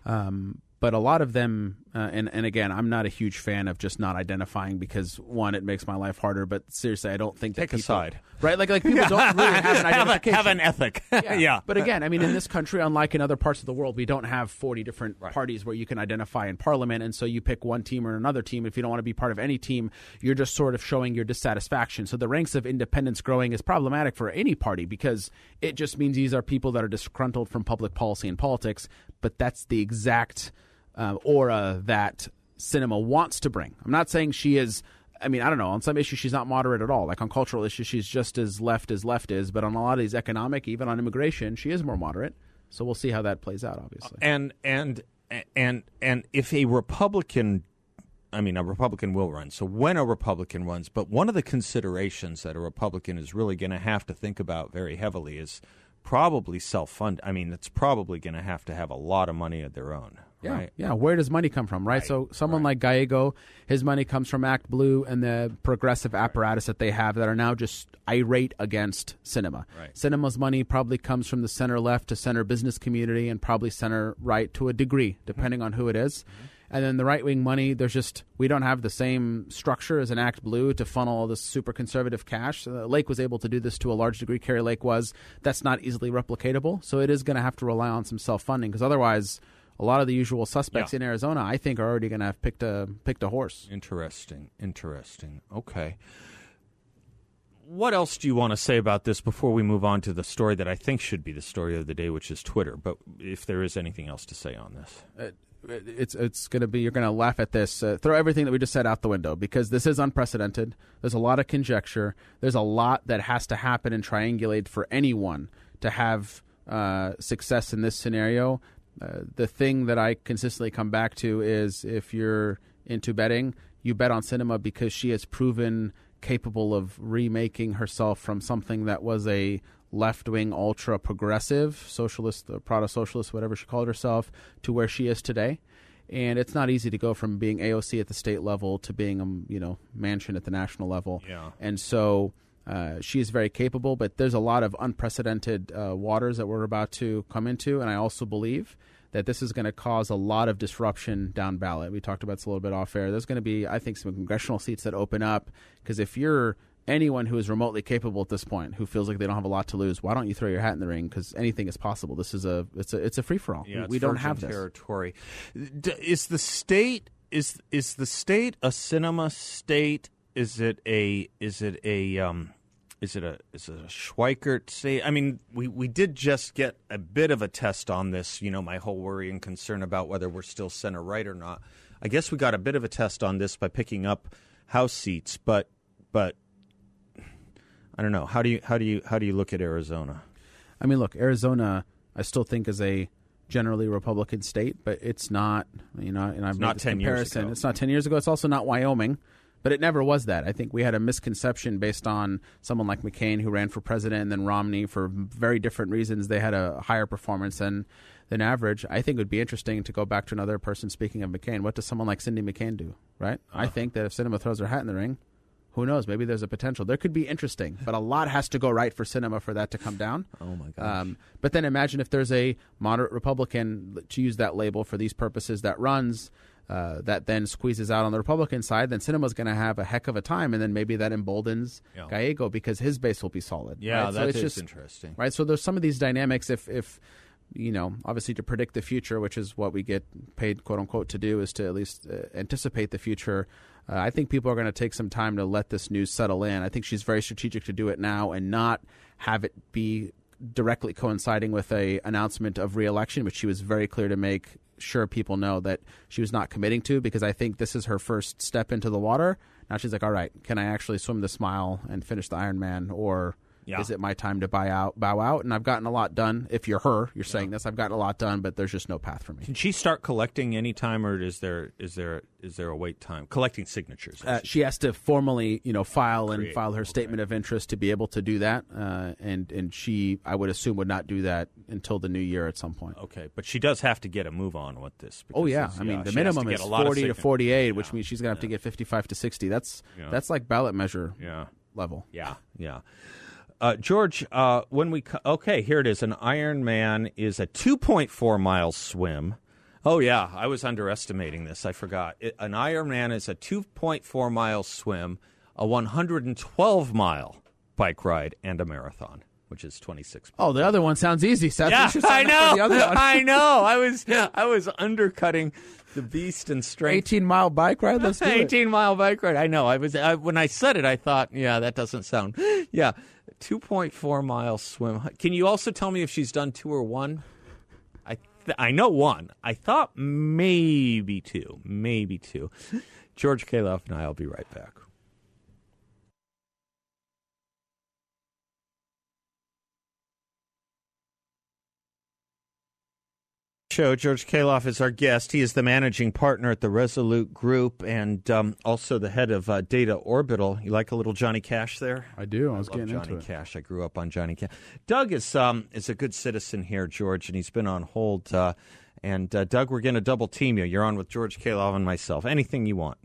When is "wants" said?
33.02-33.40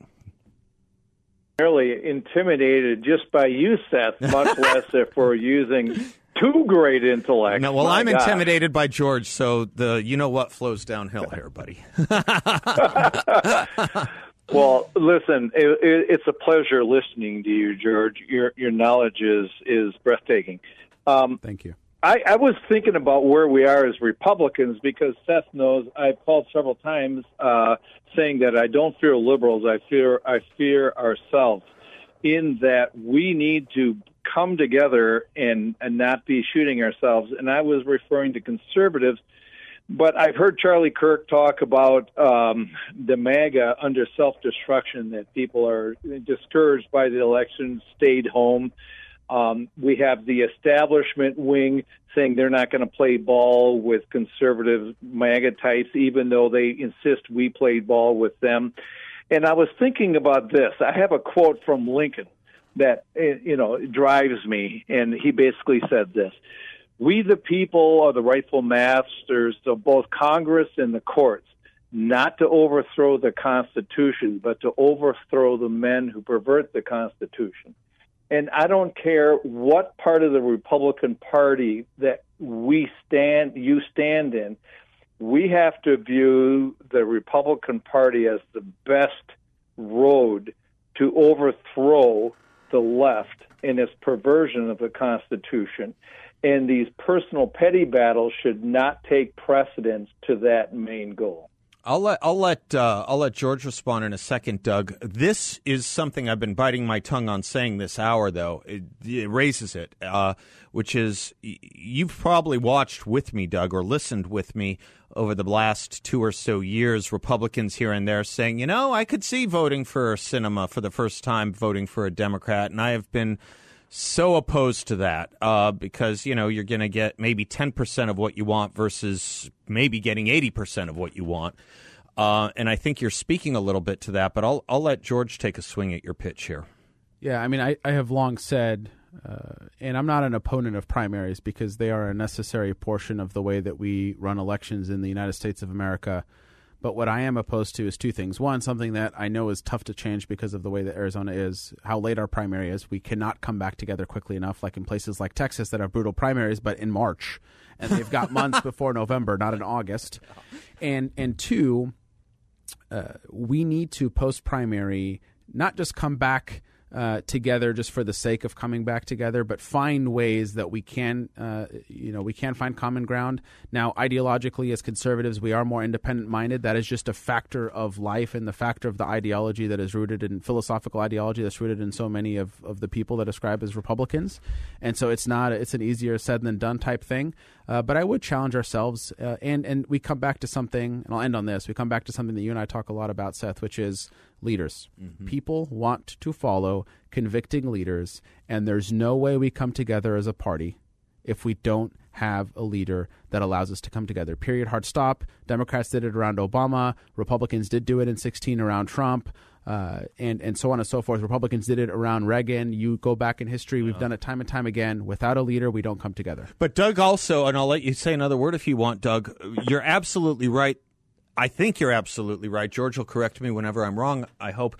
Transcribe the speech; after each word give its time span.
Fairly 1.58 2.00
intimidated 2.02 3.04
just 3.04 3.30
by 3.30 3.48
you, 3.48 3.78
Seth, 3.90 4.22
much 4.22 4.58
less 4.58 4.86
if 4.94 5.18
we're 5.18 5.36
using 5.36 6.14
two 6.40 6.66
great 6.68 7.04
intellects. 7.04 7.62
No, 7.62 7.74
well, 7.74 7.86
My 7.86 8.00
I'm 8.00 8.08
intimidated 8.08 8.74
by 8.74 8.88
George, 8.88 9.28
so 9.28 9.66
the 9.66 10.02
you 10.04 10.18
know 10.18 10.30
what 10.30 10.52
flows 10.52 10.86
downhill 10.86 11.30
here, 11.30 11.50
buddy. 11.50 11.84
Well, 14.52 14.90
listen, 14.96 15.52
it, 15.56 15.80
it, 15.82 16.06
it's 16.10 16.28
a 16.28 16.34
pleasure 16.34 16.84
listening 16.84 17.44
to 17.44 17.50
you, 17.50 17.76
George. 17.76 18.18
Your 18.28 18.52
your 18.58 18.72
knowledge 18.72 19.22
is 19.22 19.50
is 19.66 19.94
breathtaking. 20.04 20.60
Um, 21.08 21.40
Thank 21.42 21.64
you. 21.64 21.76
I, 22.04 22.22
I 22.26 22.36
was 22.36 22.56
thinking 22.68 22.96
about 22.96 23.26
where 23.26 23.48
we 23.48 23.66
are 23.66 23.86
as 23.86 24.02
Republicans 24.02 24.80
because 24.82 25.14
Seth 25.26 25.46
knows 25.54 25.88
I've 25.96 26.24
called 26.26 26.48
several 26.52 26.76
times 26.76 27.24
uh, 27.40 27.76
saying 28.16 28.40
that 28.40 28.58
I 28.58 28.68
don't 28.68 29.00
fear 29.00 29.16
liberals. 29.16 29.64
I 29.66 29.80
fear 29.90 30.22
I 30.26 30.40
fear 30.58 30.94
ourselves. 30.98 31.64
In 32.24 32.60
that 32.62 32.96
we 32.96 33.34
need 33.34 33.68
to 33.74 33.98
come 34.34 34.58
together 34.58 35.26
and 35.36 35.76
and 35.82 35.98
not 35.98 36.26
be 36.26 36.44
shooting 36.54 36.82
ourselves. 36.84 37.32
And 37.38 37.50
I 37.50 37.62
was 37.62 37.86
referring 37.86 38.34
to 38.34 38.42
conservatives 38.42 39.20
but 39.98 40.18
I've 40.18 40.36
heard 40.36 40.58
Charlie 40.58 40.92
Kirk 40.92 41.28
talk 41.28 41.62
about 41.62 42.18
um, 42.18 42.72
the 42.98 43.18
MAGA 43.18 43.76
under 43.82 44.08
self 44.16 44.42
destruction 44.42 45.12
that 45.12 45.34
people 45.34 45.68
are 45.68 45.96
discouraged 46.24 46.90
by 46.92 47.10
the 47.10 47.20
election, 47.20 47.82
stayed 47.98 48.28
home. 48.28 48.72
Um, 49.30 49.68
we 49.80 49.98
have 49.98 50.26
the 50.26 50.42
establishment 50.42 51.38
wing 51.38 51.84
saying 52.16 52.36
they're 52.36 52.50
not 52.50 52.70
going 52.70 52.82
to 52.82 52.88
play 52.88 53.18
ball 53.18 53.80
with 53.80 54.10
conservative 54.10 54.96
MAGA 55.02 55.52
types, 55.52 55.90
even 55.94 56.30
though 56.30 56.50
they 56.50 56.70
insist 56.70 57.30
we 57.30 57.50
played 57.50 57.88
ball 57.88 58.18
with 58.18 58.40
them. 58.40 58.74
And 59.30 59.46
I 59.46 59.54
was 59.54 59.70
thinking 59.80 60.16
about 60.16 60.52
this. 60.52 60.74
I 60.80 60.98
have 60.98 61.12
a 61.12 61.20
quote 61.20 61.64
from 61.66 61.88
Lincoln 61.88 62.28
that 62.76 63.06
eh, 63.16 63.36
you 63.44 63.58
know 63.58 63.78
drives 63.78 64.46
me, 64.46 64.86
and 64.90 65.14
he 65.14 65.32
basically 65.32 65.82
said 65.90 66.14
this: 66.14 66.34
"We, 67.00 67.22
the 67.22 67.38
people, 67.38 68.02
are 68.02 68.14
the 68.14 68.22
rightful 68.22 68.62
masters 68.62 69.56
of 69.66 69.84
both 69.84 70.10
Congress 70.10 70.70
and 70.78 70.94
the 70.94 71.02
courts." 71.02 71.48
Not 71.94 72.38
to 72.38 72.48
overthrow 72.48 73.18
the 73.18 73.34
Constitution, 73.34 74.40
but 74.42 74.62
to 74.62 74.74
overthrow 74.78 75.58
the 75.58 75.68
men 75.68 76.08
who 76.08 76.22
pervert 76.22 76.72
the 76.72 76.82
Constitution 76.82 77.76
and 78.32 78.50
I 78.50 78.68
don't 78.68 78.96
care 78.96 79.36
what 79.36 79.98
part 79.98 80.24
of 80.24 80.32
the 80.32 80.42
Republican 80.42 81.16
Party 81.16 81.86
that 81.98 82.24
we 82.40 82.90
stand, 83.06 83.58
you 83.58 83.82
stand 83.92 84.34
in, 84.34 84.56
we 85.20 85.50
have 85.50 85.80
to 85.82 85.98
view 85.98 86.78
the 86.92 87.04
Republican 87.04 87.82
Party 87.82 88.28
as 88.28 88.40
the 88.54 88.64
best 88.86 89.12
road 89.76 90.54
to 90.96 91.14
overthrow 91.16 92.34
the 92.72 92.80
left 92.80 93.46
in 93.64 93.78
its 93.80 93.92
perversion 94.02 94.70
of 94.70 94.80
the 94.80 94.90
Constitution. 94.90 95.94
And 96.44 96.68
these 96.68 96.88
personal 96.98 97.46
petty 97.46 97.86
battles 97.86 98.34
should 98.42 98.64
not 98.64 99.04
take 99.04 99.36
precedence 99.36 100.10
to 100.26 100.38
that 100.38 100.74
main 100.74 101.14
goal. 101.14 101.51
I'll 101.84 102.00
let 102.00 102.20
I'll 102.22 102.38
let 102.38 102.76
uh, 102.76 103.06
I'll 103.08 103.18
let 103.18 103.34
George 103.34 103.66
respond 103.66 104.06
in 104.06 104.14
a 104.14 104.18
second, 104.18 104.62
Doug. 104.62 104.94
This 105.02 105.60
is 105.66 105.86
something 105.86 106.30
I've 106.30 106.40
been 106.40 106.54
biting 106.54 106.86
my 106.86 107.00
tongue 107.00 107.28
on 107.28 107.42
saying 107.42 107.78
this 107.78 107.98
hour, 107.98 108.30
though. 108.30 108.62
It, 108.66 108.84
it 109.04 109.30
raises 109.30 109.76
it, 109.76 109.96
uh, 110.02 110.36
which 110.72 110.96
is 110.96 111.34
you've 111.42 112.16
probably 112.16 112.60
watched 112.60 113.08
with 113.08 113.34
me, 113.34 113.48
Doug, 113.48 113.74
or 113.74 113.84
listened 113.84 114.28
with 114.28 114.56
me 114.56 114.78
over 115.16 115.34
the 115.34 115.44
last 115.44 116.04
two 116.04 116.24
or 116.24 116.32
so 116.32 116.60
years. 116.60 117.12
Republicans 117.12 117.76
here 117.76 117.92
and 117.92 118.08
there 118.08 118.24
saying, 118.24 118.60
you 118.60 118.68
know, 118.68 118.94
I 118.94 119.04
could 119.04 119.24
see 119.24 119.48
voting 119.48 119.84
for 119.84 120.16
Sinema 120.16 120.70
for 120.70 120.82
the 120.82 120.92
first 120.92 121.24
time, 121.24 121.52
voting 121.52 121.88
for 121.88 122.06
a 122.06 122.12
Democrat, 122.12 122.70
and 122.70 122.80
I 122.80 122.92
have 122.92 123.12
been 123.12 123.40
so 123.94 124.38
opposed 124.38 124.88
to 124.88 124.96
that 124.96 125.34
uh, 125.42 125.70
because 125.70 126.26
you 126.26 126.34
know 126.34 126.48
you're 126.48 126.64
going 126.64 126.80
to 126.80 126.90
get 126.90 127.20
maybe 127.20 127.46
10% 127.46 128.10
of 128.10 128.18
what 128.18 128.38
you 128.38 128.46
want 128.46 128.74
versus 128.74 129.52
maybe 129.68 130.00
getting 130.00 130.28
80% 130.28 130.88
of 130.88 130.96
what 130.96 131.16
you 131.16 131.26
want. 131.26 131.56
Uh, 132.18 132.50
and 132.58 132.70
i 132.70 132.76
think 132.76 133.00
you're 133.00 133.10
speaking 133.10 133.56
a 133.56 133.62
little 133.62 133.80
bit 133.80 134.02
to 134.02 134.12
that 134.12 134.34
but 134.34 134.44
i'll, 134.44 134.66
I'll 134.68 134.82
let 134.82 135.02
george 135.02 135.38
take 135.38 135.58
a 135.58 135.62
swing 135.62 135.94
at 135.94 136.04
your 136.04 136.14
pitch 136.14 136.44
here. 136.44 136.66
Yeah 137.22 137.42
i 137.42 137.48
mean 137.48 137.62
i, 137.62 137.78
I 137.86 137.92
have 137.92 138.12
long 138.12 138.38
said 138.38 138.90
uh, 139.26 139.68
and 139.80 139.98
i'm 139.98 140.06
not 140.06 140.26
an 140.26 140.34
opponent 140.36 140.76
of 140.76 140.90
primaries 140.90 141.40
because 141.40 141.78
they 141.78 141.90
are 141.90 142.10
a 142.10 142.14
necessary 142.14 142.74
portion 142.74 143.22
of 143.22 143.32
the 143.32 143.42
way 143.42 143.62
that 143.62 143.80
we 143.80 144.18
run 144.20 144.40
elections 144.40 144.90
in 144.90 145.02
the 145.02 145.08
united 145.08 145.34
states 145.34 145.64
of 145.64 145.72
america 145.72 146.26
but 146.82 146.96
what 146.96 147.08
I 147.08 147.22
am 147.22 147.38
opposed 147.38 147.76
to 147.76 147.88
is 147.88 147.98
two 147.98 148.12
things. 148.12 148.40
One, 148.40 148.60
something 148.62 148.94
that 148.94 149.14
I 149.18 149.28
know 149.28 149.50
is 149.50 149.62
tough 149.62 149.84
to 149.86 149.94
change 149.94 150.28
because 150.28 150.54
of 150.54 150.64
the 150.64 150.70
way 150.70 150.82
that 150.84 150.96
Arizona 150.96 151.32
is, 151.32 151.74
how 151.84 152.00
late 152.00 152.18
our 152.18 152.28
primary 152.28 152.70
is. 152.70 152.90
We 152.90 153.00
cannot 153.00 153.42
come 153.42 153.60
back 153.60 153.76
together 153.76 154.06
quickly 154.06 154.36
enough, 154.36 154.64
like 154.64 154.78
in 154.78 154.86
places 154.86 155.20
like 155.20 155.34
Texas 155.34 155.70
that 155.70 155.80
have 155.80 155.92
brutal 155.92 156.14
primaries, 156.14 156.60
but 156.60 156.80
in 156.80 156.90
March. 156.92 157.40
And 157.80 157.92
they've 157.92 158.10
got 158.10 158.32
months 158.32 158.62
before 158.62 158.94
November, 158.94 159.38
not 159.38 159.54
in 159.54 159.62
August. 159.62 160.20
And, 160.82 161.12
and 161.18 161.38
two, 161.38 161.94
uh, 162.90 163.14
we 163.30 163.64
need 163.64 163.92
to 163.92 164.10
post 164.10 164.44
primary 164.44 165.22
not 165.54 165.76
just 165.76 165.96
come 165.96 166.16
back 166.16 166.62
uh, 166.94 167.22
together 167.28 167.74
just 167.74 167.92
for 167.92 168.04
the 168.04 168.14
sake 168.14 168.44
of 168.44 168.56
coming 168.56 168.84
back 168.84 169.06
together, 169.06 169.44
but 169.44 169.62
find 169.62 170.14
ways 170.14 170.56
that 170.56 170.72
we 170.72 170.82
can, 170.82 171.30
uh, 171.38 171.66
you 171.88 172.12
know, 172.12 172.22
we 172.22 172.34
can 172.34 172.54
find 172.54 172.76
common 172.76 173.06
ground. 173.06 173.42
Now, 173.72 173.94
ideologically, 173.98 174.74
as 174.74 174.82
conservatives, 174.82 175.40
we 175.40 175.54
are 175.54 175.64
more 175.64 175.84
independent 175.84 176.30
minded. 176.30 176.64
That 176.64 176.76
is 176.76 176.88
just 176.88 177.08
a 177.08 177.14
factor 177.14 177.70
of 177.70 177.98
life 177.98 178.36
and 178.36 178.48
the 178.48 178.54
factor 178.54 178.88
of 178.88 178.98
the 178.98 179.06
ideology 179.06 179.68
that 179.68 179.80
is 179.80 179.96
rooted 179.96 180.24
in 180.24 180.42
philosophical 180.42 181.00
ideology 181.00 181.44
that's 181.44 181.62
rooted 181.62 181.80
in 181.80 181.92
so 181.92 182.10
many 182.10 182.36
of, 182.38 182.64
of 182.64 182.80
the 182.80 182.88
people 182.88 183.18
that 183.18 183.26
describe 183.26 183.64
as 183.64 183.76
Republicans. 183.76 184.42
And 184.82 184.98
so 184.98 185.10
it's 185.10 185.28
not, 185.28 185.54
it's 185.54 185.74
an 185.74 185.82
easier 185.82 186.18
said 186.18 186.42
than 186.42 186.58
done 186.58 186.80
type 186.80 187.04
thing. 187.04 187.34
Uh, 187.68 187.82
but 187.82 187.96
I 187.96 188.04
would 188.04 188.22
challenge 188.22 188.54
ourselves, 188.54 189.14
uh, 189.18 189.38
and 189.42 189.66
and 189.66 189.86
we 189.88 189.98
come 189.98 190.20
back 190.20 190.40
to 190.40 190.48
something, 190.48 191.04
and 191.06 191.14
I'll 191.14 191.22
end 191.22 191.38
on 191.38 191.46
this. 191.46 191.70
We 191.70 191.74
come 191.74 191.88
back 191.88 192.04
to 192.06 192.12
something 192.12 192.36
that 192.36 192.42
you 192.42 192.50
and 192.50 192.60
I 192.60 192.66
talk 192.66 192.90
a 192.90 192.94
lot 192.94 193.10
about, 193.10 193.34
Seth, 193.34 193.62
which 193.62 193.80
is 193.80 194.10
leaders. 194.42 194.90
Mm-hmm. 195.02 195.26
People 195.26 195.68
want 195.70 196.18
to 196.20 196.34
follow 196.34 196.86
convicting 197.12 197.72
leaders, 197.72 198.22
and 198.48 198.68
there's 198.68 198.92
no 198.92 199.16
way 199.16 199.38
we 199.38 199.50
come 199.50 199.72
together 199.72 200.16
as 200.16 200.28
a 200.28 200.34
party 200.34 200.78
if 201.24 201.46
we 201.46 201.56
don't 201.56 201.94
have 202.16 202.52
a 202.56 202.64
leader 202.64 203.08
that 203.30 203.42
allows 203.42 203.72
us 203.72 203.80
to 203.82 203.90
come 203.90 204.06
together. 204.06 204.36
Period. 204.36 204.68
Hard 204.68 204.86
stop. 204.86 205.24
Democrats 205.48 205.90
did 205.90 206.04
it 206.04 206.16
around 206.16 206.38
Obama. 206.38 206.96
Republicans 207.16 207.70
did 207.70 207.86
do 207.86 208.00
it 208.00 208.08
in 208.08 208.18
16 208.18 208.60
around 208.60 208.88
Trump 208.88 209.30
uh, 209.66 210.02
and 210.18 210.42
and 210.42 210.58
so 210.58 210.72
on 210.72 210.80
and 210.80 210.88
so 210.88 211.02
forth. 211.02 211.22
Republicans 211.22 211.68
did 211.68 211.80
it 211.80 211.90
around 211.90 212.26
Reagan. 212.26 212.74
You 212.74 212.98
go 212.98 213.16
back 213.16 213.42
in 213.42 213.48
history, 213.48 213.82
we've 213.82 214.00
done 214.00 214.12
it 214.12 214.22
time 214.22 214.40
and 214.40 214.50
time 214.50 214.66
again. 214.66 215.06
Without 215.06 215.38
a 215.38 215.42
leader, 215.42 215.70
we 215.70 215.82
don't 215.82 216.00
come 216.00 216.14
together. 216.14 216.48
But 216.58 216.74
Doug 216.74 217.00
also, 217.00 217.46
and 217.46 217.56
I'll 217.56 217.68
let 217.68 217.84
you 217.84 217.94
say 217.94 218.14
another 218.14 218.38
word 218.38 218.56
if 218.56 218.68
you 218.68 218.76
want, 218.76 219.02
Doug. 219.02 219.32
You're 219.68 219.82
absolutely 219.82 220.48
right. 220.48 220.78
I 221.38 221.48
think 221.48 221.80
you're 221.80 221.92
absolutely 221.92 222.48
right. 222.48 222.70
George 222.70 222.98
will 222.98 223.06
correct 223.06 223.42
me 223.42 223.52
whenever 223.52 223.86
I'm 223.86 223.98
wrong. 223.98 224.26
I 224.40 224.52
hope 224.52 224.80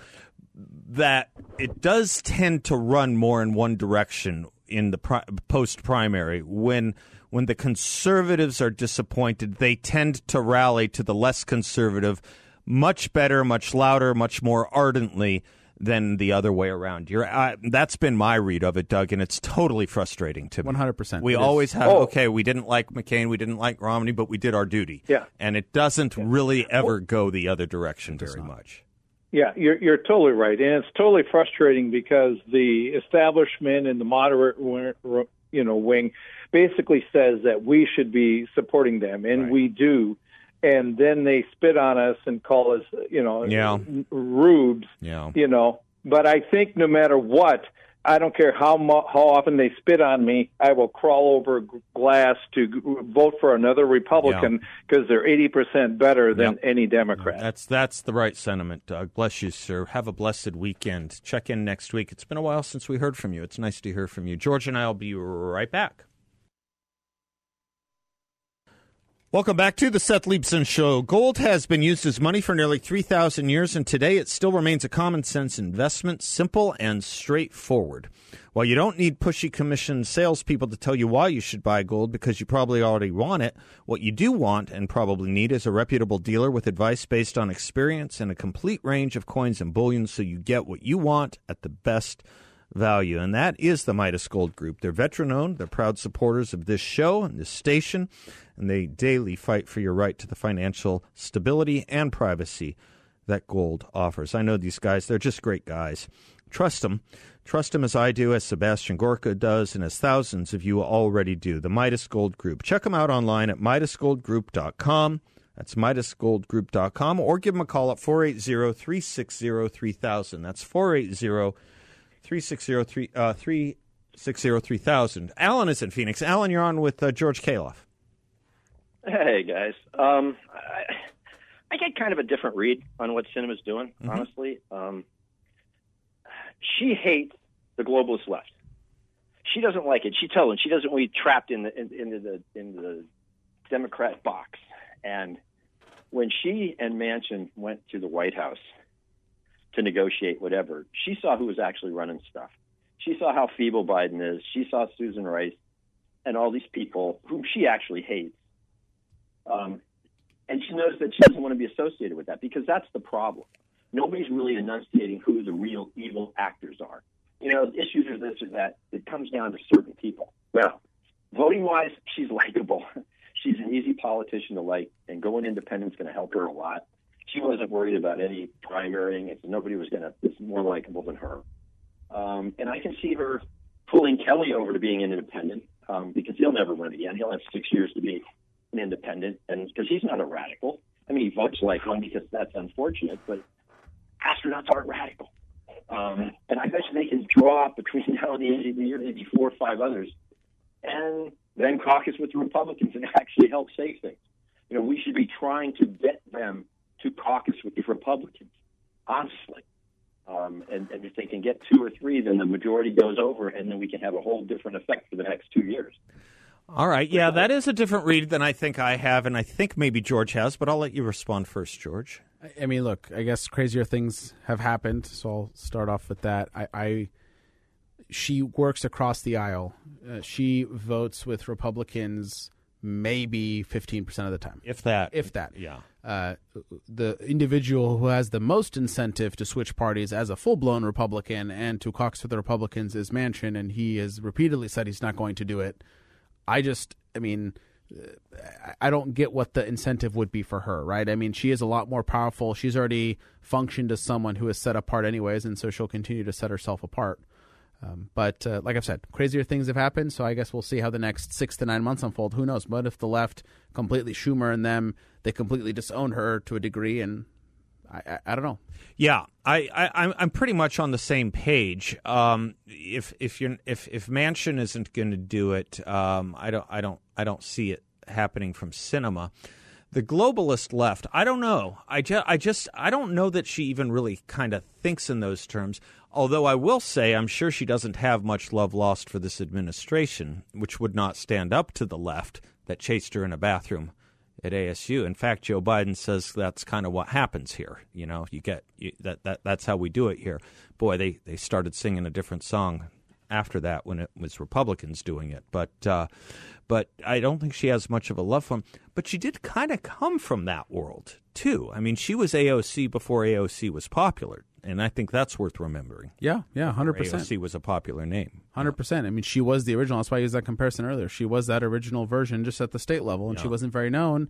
that 0.90 1.30
it 1.58 1.82
does 1.82 2.22
tend 2.22 2.64
to 2.66 2.76
run 2.76 3.16
more 3.16 3.42
in 3.42 3.54
one 3.54 3.78
direction 3.78 4.48
in 4.68 4.92
the 4.92 4.98
pri- 4.98 5.24
post 5.48 5.84
primary 5.84 6.42
when 6.42 6.96
when 7.30 7.46
the 7.46 7.56
conservatives 7.56 8.60
are 8.60 8.70
disappointed 8.70 9.56
they 9.56 9.76
tend 9.76 10.26
to 10.28 10.42
rally 10.42 10.88
to 10.90 11.04
the 11.04 11.14
less 11.14 11.44
conservative 11.46 12.22
much 12.66 13.12
better, 13.14 13.44
much 13.44 13.74
louder, 13.74 14.14
much 14.14 14.42
more 14.42 14.74
ardently 14.74 15.44
than 15.82 16.18
the 16.18 16.32
other 16.32 16.52
way 16.54 16.70
around. 16.70 17.10
You're 17.10 17.26
uh, 17.26 17.56
that's 17.64 17.96
been 17.96 18.16
my 18.16 18.36
read 18.36 18.64
of 18.64 18.78
it, 18.78 18.88
Doug, 18.88 19.12
and 19.12 19.22
it's 19.22 19.40
totally 19.40 19.86
frustrating 19.86 20.50
to 20.50 20.64
me. 20.64 20.68
One 20.68 20.76
hundred 20.76 20.94
percent. 20.94 21.24
We 21.24 21.36
always 21.36 21.74
have 21.74 21.90
oh. 21.90 22.04
okay. 22.04 22.28
We 22.28 22.44
didn't 22.44 22.68
like 22.68 22.90
McCain, 22.92 23.30
we 23.30 23.38
didn't 23.38 23.58
like 23.58 23.82
Romney, 23.82 24.12
but 24.12 24.30
we 24.30 24.38
did 24.38 24.54
our 24.54 24.66
duty. 24.66 25.04
Yeah, 25.08 25.26
and 25.40 25.58
it 25.58 25.74
doesn't 25.74 26.18
yeah. 26.18 26.24
really 26.28 26.70
ever 26.70 27.00
go 27.00 27.30
the 27.30 27.48
other 27.48 27.66
direction 27.66 28.18
very 28.18 28.42
much. 28.42 28.84
Yeah, 29.32 29.54
you're 29.56 29.82
you're 29.82 29.98
totally 29.98 30.34
right, 30.34 30.60
and 30.60 30.84
it's 30.84 30.94
totally 30.98 31.24
frustrating 31.30 31.90
because 31.90 32.38
the 32.52 32.88
establishment 32.90 33.88
and 33.88 34.00
the 34.00 34.06
moderate, 34.06 34.58
you 35.52 35.64
know, 35.64 35.76
wing 35.78 36.12
basically 36.52 37.06
says 37.14 37.40
that 37.46 37.64
we 37.64 37.88
should 37.96 38.12
be 38.12 38.46
supporting 38.56 39.00
them, 39.00 39.24
and 39.26 39.44
right. 39.44 39.52
we 39.52 39.68
do 39.70 40.18
and 40.64 40.98
then 40.98 41.24
they 41.24 41.46
spit 41.52 41.78
on 41.78 41.98
us 41.98 42.18
and 42.26 42.42
call 42.44 42.74
us, 42.76 42.84
you 43.10 43.24
know, 43.24 43.44
yeah. 43.44 43.78
rubes. 44.10 44.88
Yeah. 45.00 45.32
You 45.34 45.48
know, 45.48 45.82
but 46.06 46.28
I 46.28 46.40
think 46.40 46.78
no 46.78 46.88
matter 46.88 47.18
what, 47.18 47.66
I 48.04 48.18
don't 48.18 48.36
care 48.36 48.52
how 48.52 48.78
mo- 48.78 49.06
how 49.14 49.30
often 49.30 49.58
they 49.58 49.72
spit 49.78 50.02
on 50.02 50.26
me, 50.26 50.50
I 50.60 50.72
will 50.72 50.88
crawl 50.88 51.36
over 51.36 51.64
glass 51.94 52.36
to 52.54 52.68
g- 52.68 52.82
vote 52.84 53.36
for 53.40 53.54
another 53.54 53.86
Republican 53.86 54.62
because 54.88 55.04
yeah. 55.04 55.08
they're 55.08 55.28
eighty 55.28 55.48
percent 55.48 56.00
better 56.00 56.34
than 56.34 56.54
yep. 56.54 56.60
any 56.64 56.88
Democrat. 56.88 57.40
That's 57.40 57.68
that's 57.68 58.02
the 58.02 58.14
right 58.14 58.36
sentiment, 58.36 58.88
Doug. 58.88 59.14
Bless 59.14 59.44
you, 59.44 59.52
sir. 59.52 59.86
Have 59.86 60.08
a 60.08 60.12
blessed 60.12 60.56
weekend. 60.56 61.22
Check 61.24 61.52
in 61.52 61.64
next 61.64 61.94
week. 61.94 62.12
It's 62.12 62.24
been 62.24 62.40
a 62.40 62.42
while 62.42 62.64
since 62.64 62.90
we 62.90 62.98
heard 62.98 63.16
from 63.16 63.34
you. 63.34 63.44
It's 63.44 63.60
nice 63.60 63.80
to 63.82 63.94
hear 63.94 64.08
from 64.08 64.26
you, 64.26 64.36
George, 64.36 64.68
and 64.68 64.76
I'll 64.76 64.96
be 64.96 65.14
right 65.14 65.70
back. 65.70 66.06
Welcome 69.34 69.56
back 69.56 69.78
to 69.78 69.90
the 69.90 70.02
Seth 70.02 70.24
Leibsohn 70.24 70.68
Show. 70.68 71.02
Gold 71.02 71.38
has 71.38 71.66
been 71.66 71.82
used 71.82 72.06
as 72.06 72.20
money 72.20 72.42
for 72.42 72.54
nearly 72.54 72.78
3,000 72.78 73.48
years, 73.48 73.78
and 73.78 73.88
today 73.88 74.18
it 74.18 74.28
still 74.28 74.52
remains 74.52 74.84
a 74.84 74.90
common 74.90 75.24
sense 75.24 75.58
investment, 75.58 76.22
simple 76.22 76.76
and 76.82 77.02
straightforward. 77.02 78.10
While 78.52 78.66
you 78.66 78.76
don't 78.76 78.98
need 78.98 79.22
pushy 79.22 79.50
commission 79.50 80.04
salespeople 80.04 80.68
to 80.68 80.76
tell 80.76 80.96
you 80.96 81.08
why 81.08 81.30
you 81.30 81.40
should 81.40 81.64
buy 81.64 81.84
gold 81.84 82.12
because 82.12 82.42
you 82.42 82.46
probably 82.46 82.82
already 82.82 83.10
want 83.10 83.42
it, 83.42 83.56
what 83.86 84.02
you 84.02 84.12
do 84.12 84.34
want 84.34 84.70
and 84.70 84.90
probably 84.90 85.32
need 85.32 85.54
is 85.54 85.66
a 85.66 85.72
reputable 85.72 86.20
dealer 86.20 86.52
with 86.52 86.68
advice 86.68 87.06
based 87.06 87.38
on 87.38 87.50
experience 87.50 88.20
and 88.20 88.32
a 88.32 88.36
complete 88.36 88.82
range 88.84 89.16
of 89.16 89.28
coins 89.28 89.62
and 89.62 89.74
bullion 89.74 90.08
so 90.08 90.22
you 90.22 90.40
get 90.40 90.68
what 90.68 90.84
you 90.84 90.98
want 90.98 91.40
at 91.48 91.62
the 91.62 91.70
best 91.70 92.22
value. 92.74 93.20
And 93.20 93.34
that 93.36 93.56
is 93.60 93.84
the 93.84 93.94
Midas 93.94 94.28
Gold 94.28 94.56
Group. 94.56 94.82
They're 94.82 94.92
veteran 94.92 95.32
owned, 95.32 95.58
they're 95.58 95.68
proud 95.68 95.98
supporters 95.98 96.54
of 96.54 96.66
this 96.66 96.82
show 96.82 97.24
and 97.24 97.40
this 97.40 97.50
station 97.50 98.10
and 98.62 98.70
they 98.70 98.86
daily 98.86 99.36
fight 99.36 99.68
for 99.68 99.82
your 99.82 99.94
right 99.94 100.18
to 100.20 100.28
the 100.28 100.36
financial 100.36 101.04
stability 101.14 101.84
and 101.90 102.12
privacy 102.12 102.78
that 103.28 103.48
gold 103.48 103.86
offers. 103.94 104.34
I 104.34 104.42
know 104.42 104.58
these 104.58 104.80
guys, 104.80 105.08
they're 105.08 105.18
just 105.18 105.42
great 105.42 105.66
guys. 105.66 106.08
Trust 106.50 106.82
them. 106.82 107.02
Trust 107.44 107.72
them 107.72 107.84
as 107.84 107.96
I 107.96 108.12
do, 108.12 108.34
as 108.34 108.44
Sebastian 108.44 108.98
Gorka 108.98 109.34
does, 109.34 109.74
and 109.74 109.84
as 109.84 109.98
thousands 109.98 110.54
of 110.54 110.64
you 110.64 110.84
already 110.84 111.36
do. 111.36 111.60
The 111.60 111.70
Midas 111.70 112.08
Gold 112.08 112.38
Group. 112.38 112.62
Check 112.62 112.84
them 112.84 112.94
out 112.94 113.10
online 113.10 113.50
at 113.50 113.58
MidasGoldGroup.com. 113.58 115.22
That's 115.56 115.76
MidasGoldGroup.com, 115.76 117.20
or 117.20 117.40
give 117.40 117.54
them 117.54 117.62
a 117.62 117.66
call 117.66 117.92
at 117.92 118.00
480 118.00 118.74
360 118.74 119.70
3000. 119.70 120.42
That's 120.42 120.64
480 120.64 121.58
360 122.24 123.10
uh, 123.16 124.60
3000. 124.60 125.32
Alan 125.38 125.70
is 125.70 125.82
in 125.82 125.90
Phoenix. 125.90 126.22
Alan, 126.22 126.52
you're 126.52 126.62
on 126.62 126.80
with 126.80 127.02
uh, 127.02 127.12
George 127.12 127.42
Khalaf. 127.42 127.86
Hey, 129.06 129.44
guys. 129.44 129.74
Um, 129.98 130.38
I, 130.54 130.94
I 131.72 131.78
get 131.78 131.96
kind 131.96 132.14
of 132.14 132.20
a 132.20 132.24
different 132.24 132.56
read 132.56 132.84
on 133.00 133.14
what 133.14 133.26
Sinema's 133.36 133.62
doing, 133.62 133.94
mm-hmm. 134.02 134.10
honestly. 134.10 134.60
Um, 134.72 135.06
she 136.60 136.94
hates 136.94 137.36
the 137.78 137.84
globalist 137.84 138.28
left. 138.28 138.52
She 139.54 139.62
doesn't 139.62 139.86
like 139.86 140.06
it. 140.06 140.16
She 140.20 140.28
tells 140.28 140.50
them 140.50 140.58
she 140.62 140.70
doesn't 140.70 140.92
want 140.92 141.04
to 141.04 141.08
be 141.08 141.20
trapped 141.20 141.52
in 141.52 141.64
the 141.64 141.78
in, 141.78 141.92
into 141.94 142.20
the 142.20 142.44
in 142.54 142.76
the 142.76 143.04
Democrat 143.70 144.22
box. 144.24 144.60
And 145.04 145.38
when 146.12 146.30
she 146.30 146.76
and 146.78 146.96
Manchin 146.96 147.50
went 147.56 147.82
to 147.90 148.00
the 148.00 148.08
White 148.08 148.36
House 148.36 148.60
to 149.74 149.82
negotiate 149.82 150.42
whatever, 150.42 150.86
she 150.92 151.18
saw 151.22 151.38
who 151.38 151.46
was 151.46 151.58
actually 151.58 151.92
running 151.92 152.22
stuff. 152.30 152.52
She 153.00 153.18
saw 153.18 153.34
how 153.34 153.50
feeble 153.58 153.86
Biden 153.86 154.36
is. 154.36 154.44
She 154.54 154.68
saw 154.70 154.86
Susan 154.98 155.24
Rice 155.24 155.56
and 156.26 156.38
all 156.38 156.52
these 156.52 156.68
people 156.72 157.20
whom 157.26 157.44
she 157.52 157.66
actually 157.66 158.04
hates. 158.04 158.36
Um, 159.52 159.82
and 160.50 160.62
she 160.68 160.74
knows 160.74 160.94
that 161.00 161.14
she 161.14 161.20
doesn't 161.22 161.42
want 161.42 161.54
to 161.54 161.58
be 161.58 161.66
associated 161.66 162.18
with 162.18 162.28
that 162.28 162.42
because 162.42 162.64
that's 162.66 162.88
the 162.94 163.00
problem. 163.00 163.46
Nobody's 163.94 164.30
really 164.30 164.56
enunciating 164.56 165.22
who 165.26 165.44
the 165.44 165.52
real 165.52 165.90
evil 165.96 166.34
actors 166.38 166.78
are. 166.82 167.04
You 167.40 167.54
know, 167.54 167.72
issues 167.74 168.08
are 168.08 168.18
this 168.18 168.42
or 168.42 168.50
that. 168.50 168.78
It 168.92 169.06
comes 169.06 169.30
down 169.30 169.52
to 169.52 169.58
certain 169.74 169.94
people. 169.94 170.34
Well, 170.54 170.82
voting 171.34 171.64
wise, 171.64 171.92
she's 172.16 172.30
likable. 172.30 172.84
she's 173.44 173.56
an 173.58 173.74
easy 173.74 173.94
politician 173.94 174.56
to 174.56 174.62
like, 174.62 174.92
and 175.08 175.22
going 175.22 175.46
independent 175.46 175.94
is 175.94 175.98
going 175.98 176.08
to 176.08 176.14
help 176.14 176.34
her 176.34 176.46
a 176.46 176.52
lot. 176.52 176.86
She 177.28 177.40
wasn't 177.40 177.70
worried 177.70 177.96
about 177.96 178.20
any 178.22 178.50
primarying. 178.70 179.30
It's, 179.30 179.42
nobody 179.44 179.76
was 179.76 179.90
going 179.90 180.04
to. 180.04 180.14
It's 180.22 180.40
more 180.40 180.62
likable 180.62 181.02
than 181.02 181.16
her. 181.16 181.40
Um, 182.14 182.54
and 182.60 182.70
I 182.70 182.80
can 182.80 182.96
see 183.02 183.14
her 183.14 183.42
pulling 183.88 184.18
Kelly 184.18 184.54
over 184.54 184.74
to 184.74 184.80
being 184.80 185.02
an 185.04 185.12
independent 185.12 185.64
um, 185.88 186.12
because 186.12 186.36
he'll 186.38 186.52
never 186.52 186.74
run 186.74 186.94
again. 186.94 187.16
He'll 187.16 187.32
have 187.32 187.42
six 187.54 187.72
years 187.72 187.92
to 187.94 188.02
be 188.02 188.22
an 188.74 188.80
independent, 188.80 189.40
and 189.50 189.68
because 189.68 189.88
he's 189.88 190.04
not 190.04 190.20
a 190.20 190.26
radical. 190.26 190.82
I 191.10 191.14
mean, 191.14 191.30
he 191.30 191.36
votes 191.36 191.60
like 191.62 191.86
one 191.86 192.00
because 192.00 192.24
that's 192.32 192.54
unfortunate, 192.56 193.20
but 193.28 193.44
astronauts 194.26 194.68
aren't 194.74 194.88
radical. 194.88 195.32
Um, 195.90 196.32
and 196.48 196.60
I 196.60 196.68
bet 196.68 196.82
you 196.88 196.94
they 196.94 197.08
can 197.08 197.28
draw 197.30 197.66
up 197.66 197.76
between 197.76 198.06
now 198.22 198.34
and 198.34 198.42
the 198.42 198.48
end 198.48 198.66
of 198.66 198.76
the 198.76 198.86
year 198.86 198.98
maybe 198.98 199.26
four 199.36 199.50
or 199.50 199.56
five 199.58 199.82
others, 199.82 200.10
and 200.84 201.32
then 201.58 201.80
caucus 201.80 202.16
with 202.20 202.32
the 202.32 202.40
Republicans 202.40 202.96
and 202.96 203.06
actually 203.16 203.50
help 203.50 203.68
save 203.76 204.00
things. 204.02 204.18
You 204.70 204.78
know, 204.78 204.84
we 204.84 205.02
should 205.02 205.16
be 205.16 205.28
trying 205.28 205.74
to 205.76 205.86
get 205.86 206.22
them 206.32 206.66
to 207.04 207.12
caucus 207.12 207.56
with 207.64 207.76
the 207.76 207.84
Republicans, 207.88 208.52
honestly. 209.06 209.64
Um, 210.28 210.64
and, 210.72 210.90
and 210.92 211.04
if 211.04 211.16
they 211.16 211.26
can 211.26 211.42
get 211.42 211.60
two 211.72 211.84
or 211.84 211.90
three, 211.90 212.22
then 212.22 212.38
the 212.38 212.46
majority 212.46 212.92
goes 212.92 213.18
over, 213.20 213.50
and 213.50 213.70
then 213.70 213.80
we 213.80 213.88
can 213.90 214.00
have 214.00 214.14
a 214.14 214.22
whole 214.22 214.46
different 214.46 214.78
effect 214.78 215.10
for 215.10 215.18
the 215.18 215.24
next 215.24 215.52
two 215.52 215.64
years. 215.64 215.94
All 216.74 216.88
right. 216.88 217.10
Yeah, 217.10 217.32
that 217.32 217.52
is 217.52 217.68
a 217.68 217.74
different 217.74 218.06
read 218.06 218.30
than 218.30 218.42
I 218.42 218.54
think 218.54 218.80
I 218.80 218.96
have, 218.96 219.26
and 219.26 219.36
I 219.36 219.44
think 219.44 219.78
maybe 219.78 220.00
George 220.00 220.34
has, 220.34 220.56
but 220.56 220.70
I'll 220.70 220.78
let 220.78 220.94
you 220.94 221.04
respond 221.04 221.48
first, 221.48 221.80
George. 221.80 222.22
I 222.60 222.66
mean, 222.66 222.84
look, 222.84 223.10
I 223.16 223.24
guess 223.24 223.48
crazier 223.48 223.84
things 223.84 224.34
have 224.46 224.60
happened, 224.60 225.06
so 225.06 225.30
I'll 225.30 225.52
start 225.54 225.90
off 225.90 226.10
with 226.10 226.22
that. 226.22 226.50
I, 226.56 226.68
I 226.74 227.10
she 228.10 228.42
works 228.42 228.84
across 228.84 229.22
the 229.22 229.38
aisle. 229.38 229.74
Uh, 230.10 230.22
she 230.22 230.64
votes 230.64 231.26
with 231.26 231.48
Republicans 231.48 232.52
maybe 232.84 233.64
15% 233.64 234.26
of 234.26 234.32
the 234.32 234.38
time. 234.38 234.62
If 234.64 234.82
that. 234.84 235.12
If 235.14 235.34
that. 235.34 235.54
Yeah. 235.56 235.82
Uh, 236.04 236.36
the 236.90 237.16
individual 237.20 238.00
who 238.00 238.08
has 238.08 238.32
the 238.32 238.40
most 238.40 238.76
incentive 238.76 239.36
to 239.36 239.46
switch 239.46 239.76
parties 239.76 240.12
as 240.12 240.32
a 240.32 240.36
full 240.36 240.56
blown 240.56 240.84
Republican 240.84 241.52
and 241.52 241.80
to 241.80 241.92
caucus 241.92 242.24
with 242.24 242.32
the 242.32 242.38
Republicans 242.38 242.96
is 242.96 243.12
Manchin, 243.12 243.58
and 243.58 243.74
he 243.74 243.98
has 243.98 244.20
repeatedly 244.20 244.68
said 244.68 244.88
he's 244.88 245.02
not 245.02 245.16
going 245.16 245.36
to 245.36 245.46
do 245.46 245.60
it. 245.60 245.84
I 246.52 246.62
just, 246.62 246.96
I 247.16 247.20
mean, 247.20 247.54
I 248.80 248.90
don't 248.90 249.14
get 249.14 249.34
what 249.34 249.54
the 249.54 249.66
incentive 249.66 250.16
would 250.16 250.32
be 250.32 250.44
for 250.44 250.62
her, 250.62 250.84
right? 250.84 251.08
I 251.10 251.16
mean, 251.16 251.34
she 251.34 251.52
is 251.52 251.62
a 251.62 251.66
lot 251.66 251.90
more 251.90 252.04
powerful. 252.04 252.54
She's 252.54 252.78
already 252.78 253.18
functioned 253.42 253.92
as 253.92 254.02
someone 254.02 254.36
who 254.36 254.48
is 254.50 254.58
set 254.58 254.76
apart, 254.76 255.06
anyways, 255.06 255.46
and 255.46 255.58
so 255.58 255.70
she'll 255.70 255.88
continue 255.88 256.24
to 256.24 256.34
set 256.34 256.52
herself 256.52 256.84
apart. 256.84 257.20
Um, 257.84 258.10
but 258.14 258.46
uh, 258.46 258.62
like 258.64 258.76
I've 258.76 258.86
said, 258.86 259.02
crazier 259.12 259.44
things 259.44 259.68
have 259.68 259.76
happened, 259.76 260.14
so 260.14 260.24
I 260.24 260.34
guess 260.36 260.54
we'll 260.54 260.62
see 260.62 260.80
how 260.80 260.90
the 260.90 261.00
next 261.00 261.34
six 261.34 261.58
to 261.58 261.66
nine 261.66 261.84
months 261.84 262.04
unfold. 262.04 262.36
Who 262.36 262.46
knows? 262.46 262.66
But 262.66 262.86
if 262.86 262.98
the 262.98 263.08
left 263.08 263.44
completely 263.74 264.14
Schumer 264.14 264.54
and 264.54 264.64
them 264.66 264.94
they 265.24 265.32
completely 265.32 265.74
disown 265.74 266.12
her 266.12 266.40
to 266.42 266.56
a 266.56 266.60
degree, 266.60 267.02
and 267.02 267.26
I, 267.92 268.02
I, 268.06 268.20
I 268.26 268.36
don't 268.36 268.44
know. 268.44 268.60
Yeah, 268.98 269.26
I, 269.46 269.70
I 269.74 270.14
I'm 270.18 270.30
pretty 270.30 270.54
much 270.54 270.80
on 270.80 270.92
the 270.92 270.98
same 270.98 271.32
page. 271.32 271.98
Um, 272.06 272.56
if 272.68 273.14
if 273.20 273.42
you're 273.42 273.58
if 273.66 273.88
if 273.92 274.08
Manchin 274.08 274.60
isn't 274.60 274.94
going 274.94 275.12
to 275.12 275.18
do 275.18 275.54
it, 275.54 275.86
um, 275.88 276.36
I 276.38 276.52
don't 276.52 276.66
I 276.70 276.82
don't 276.82 277.00
I 277.18 277.24
don't 277.24 277.44
see 277.44 277.72
it 277.72 277.84
happening 278.08 278.54
from 278.54 278.72
Sinema. 278.72 279.32
The 279.92 280.04
globalist 280.04 280.72
left, 280.72 281.06
I 281.12 281.26
don't 281.26 281.42
know. 281.42 281.80
I 281.86 282.02
just, 282.02 282.24
I 282.26 282.38
just 282.38 282.70
I 282.74 282.90
don't 282.90 283.14
know 283.14 283.30
that 283.30 283.46
she 283.46 283.66
even 283.66 283.92
really 283.92 284.22
kind 284.28 284.54
of 284.54 284.64
thinks 284.82 285.10
in 285.10 285.20
those 285.20 285.46
terms. 285.46 285.82
Although 286.14 286.46
I 286.46 286.56
will 286.56 286.80
say, 286.80 287.14
I'm 287.14 287.28
sure 287.28 287.52
she 287.52 287.66
doesn't 287.66 287.98
have 287.98 288.24
much 288.24 288.54
love 288.54 288.74
lost 288.74 289.10
for 289.10 289.20
this 289.20 289.42
administration, 289.42 290.44
which 290.54 290.80
would 290.80 290.94
not 290.96 291.18
stand 291.18 291.54
up 291.54 291.72
to 291.74 291.86
the 291.86 291.98
left 291.98 292.42
that 292.66 292.80
chased 292.80 293.14
her 293.16 293.26
in 293.26 293.34
a 293.34 293.38
bathroom 293.38 293.92
at 294.44 294.52
ASU. 294.52 295.06
In 295.06 295.14
fact, 295.14 295.44
Joe 295.44 295.62
Biden 295.62 295.96
says 295.96 296.32
that's 296.32 296.64
kind 296.64 296.86
of 296.86 296.92
what 296.92 297.10
happens 297.10 297.54
here. 297.54 297.82
You 297.94 298.06
know, 298.06 298.26
you 298.32 298.42
get 298.42 298.64
you, 298.78 298.92
that 299.02 299.24
that 299.24 299.42
that's 299.44 299.66
how 299.66 299.78
we 299.78 299.90
do 299.90 300.08
it 300.08 300.20
here. 300.20 300.40
Boy, 300.78 300.98
they 300.98 301.20
they 301.26 301.36
started 301.36 301.76
singing 301.76 302.06
a 302.06 302.10
different 302.10 302.44
song 302.44 302.88
after 303.30 303.60
that 303.62 303.86
when 303.86 304.00
it 304.00 304.10
was 304.18 304.40
Republicans 304.40 305.02
doing 305.02 305.32
it. 305.32 305.44
But 305.52 305.88
uh, 305.88 306.08
but 306.68 306.90
I 307.06 307.20
don't 307.20 307.40
think 307.40 307.54
she 307.54 307.68
has 307.68 307.90
much 307.90 308.10
of 308.10 308.18
a 308.18 308.22
love 308.22 308.46
for 308.46 308.56
him. 308.56 308.64
But 308.96 309.08
she 309.08 309.18
did 309.18 309.42
kind 309.42 309.72
of 309.72 309.84
come 309.84 310.20
from 310.20 310.46
that 310.46 310.70
world 310.70 311.18
too. 311.34 311.72
I 311.74 311.80
mean, 311.80 311.96
she 311.96 312.16
was 312.16 312.34
AOC 312.34 312.92
before 312.92 313.24
AOC 313.24 313.70
was 313.70 313.88
popular, 313.88 314.44
and 314.64 314.82
I 314.82 314.90
think 314.90 315.12
that's 315.12 315.40
worth 315.40 315.60
remembering. 315.60 316.12
Yeah, 316.20 316.42
yeah, 316.54 316.72
hundred 316.72 316.94
percent. 316.94 317.24
AOC 317.24 317.38
was 317.38 317.56
a 317.56 317.60
popular 317.60 318.06
name. 318.06 318.42
Hundred 318.52 318.74
percent. 318.74 319.08
I 319.08 319.10
mean, 319.10 319.24
she 319.24 319.42
was 319.42 319.66
the 319.66 319.76
original. 319.76 320.00
That's 320.00 320.12
why 320.12 320.18
I 320.18 320.22
used 320.22 320.36
that 320.36 320.44
comparison 320.44 320.86
earlier. 320.86 321.10
She 321.10 321.26
was 321.26 321.48
that 321.48 321.64
original 321.64 322.06
version, 322.06 322.44
just 322.44 322.62
at 322.62 322.72
the 322.72 322.80
state 322.80 323.04
level, 323.04 323.30
and 323.30 323.38
yeah. 323.38 323.44
she 323.44 323.48
wasn't 323.48 323.74
very 323.74 323.90
known. 323.90 324.30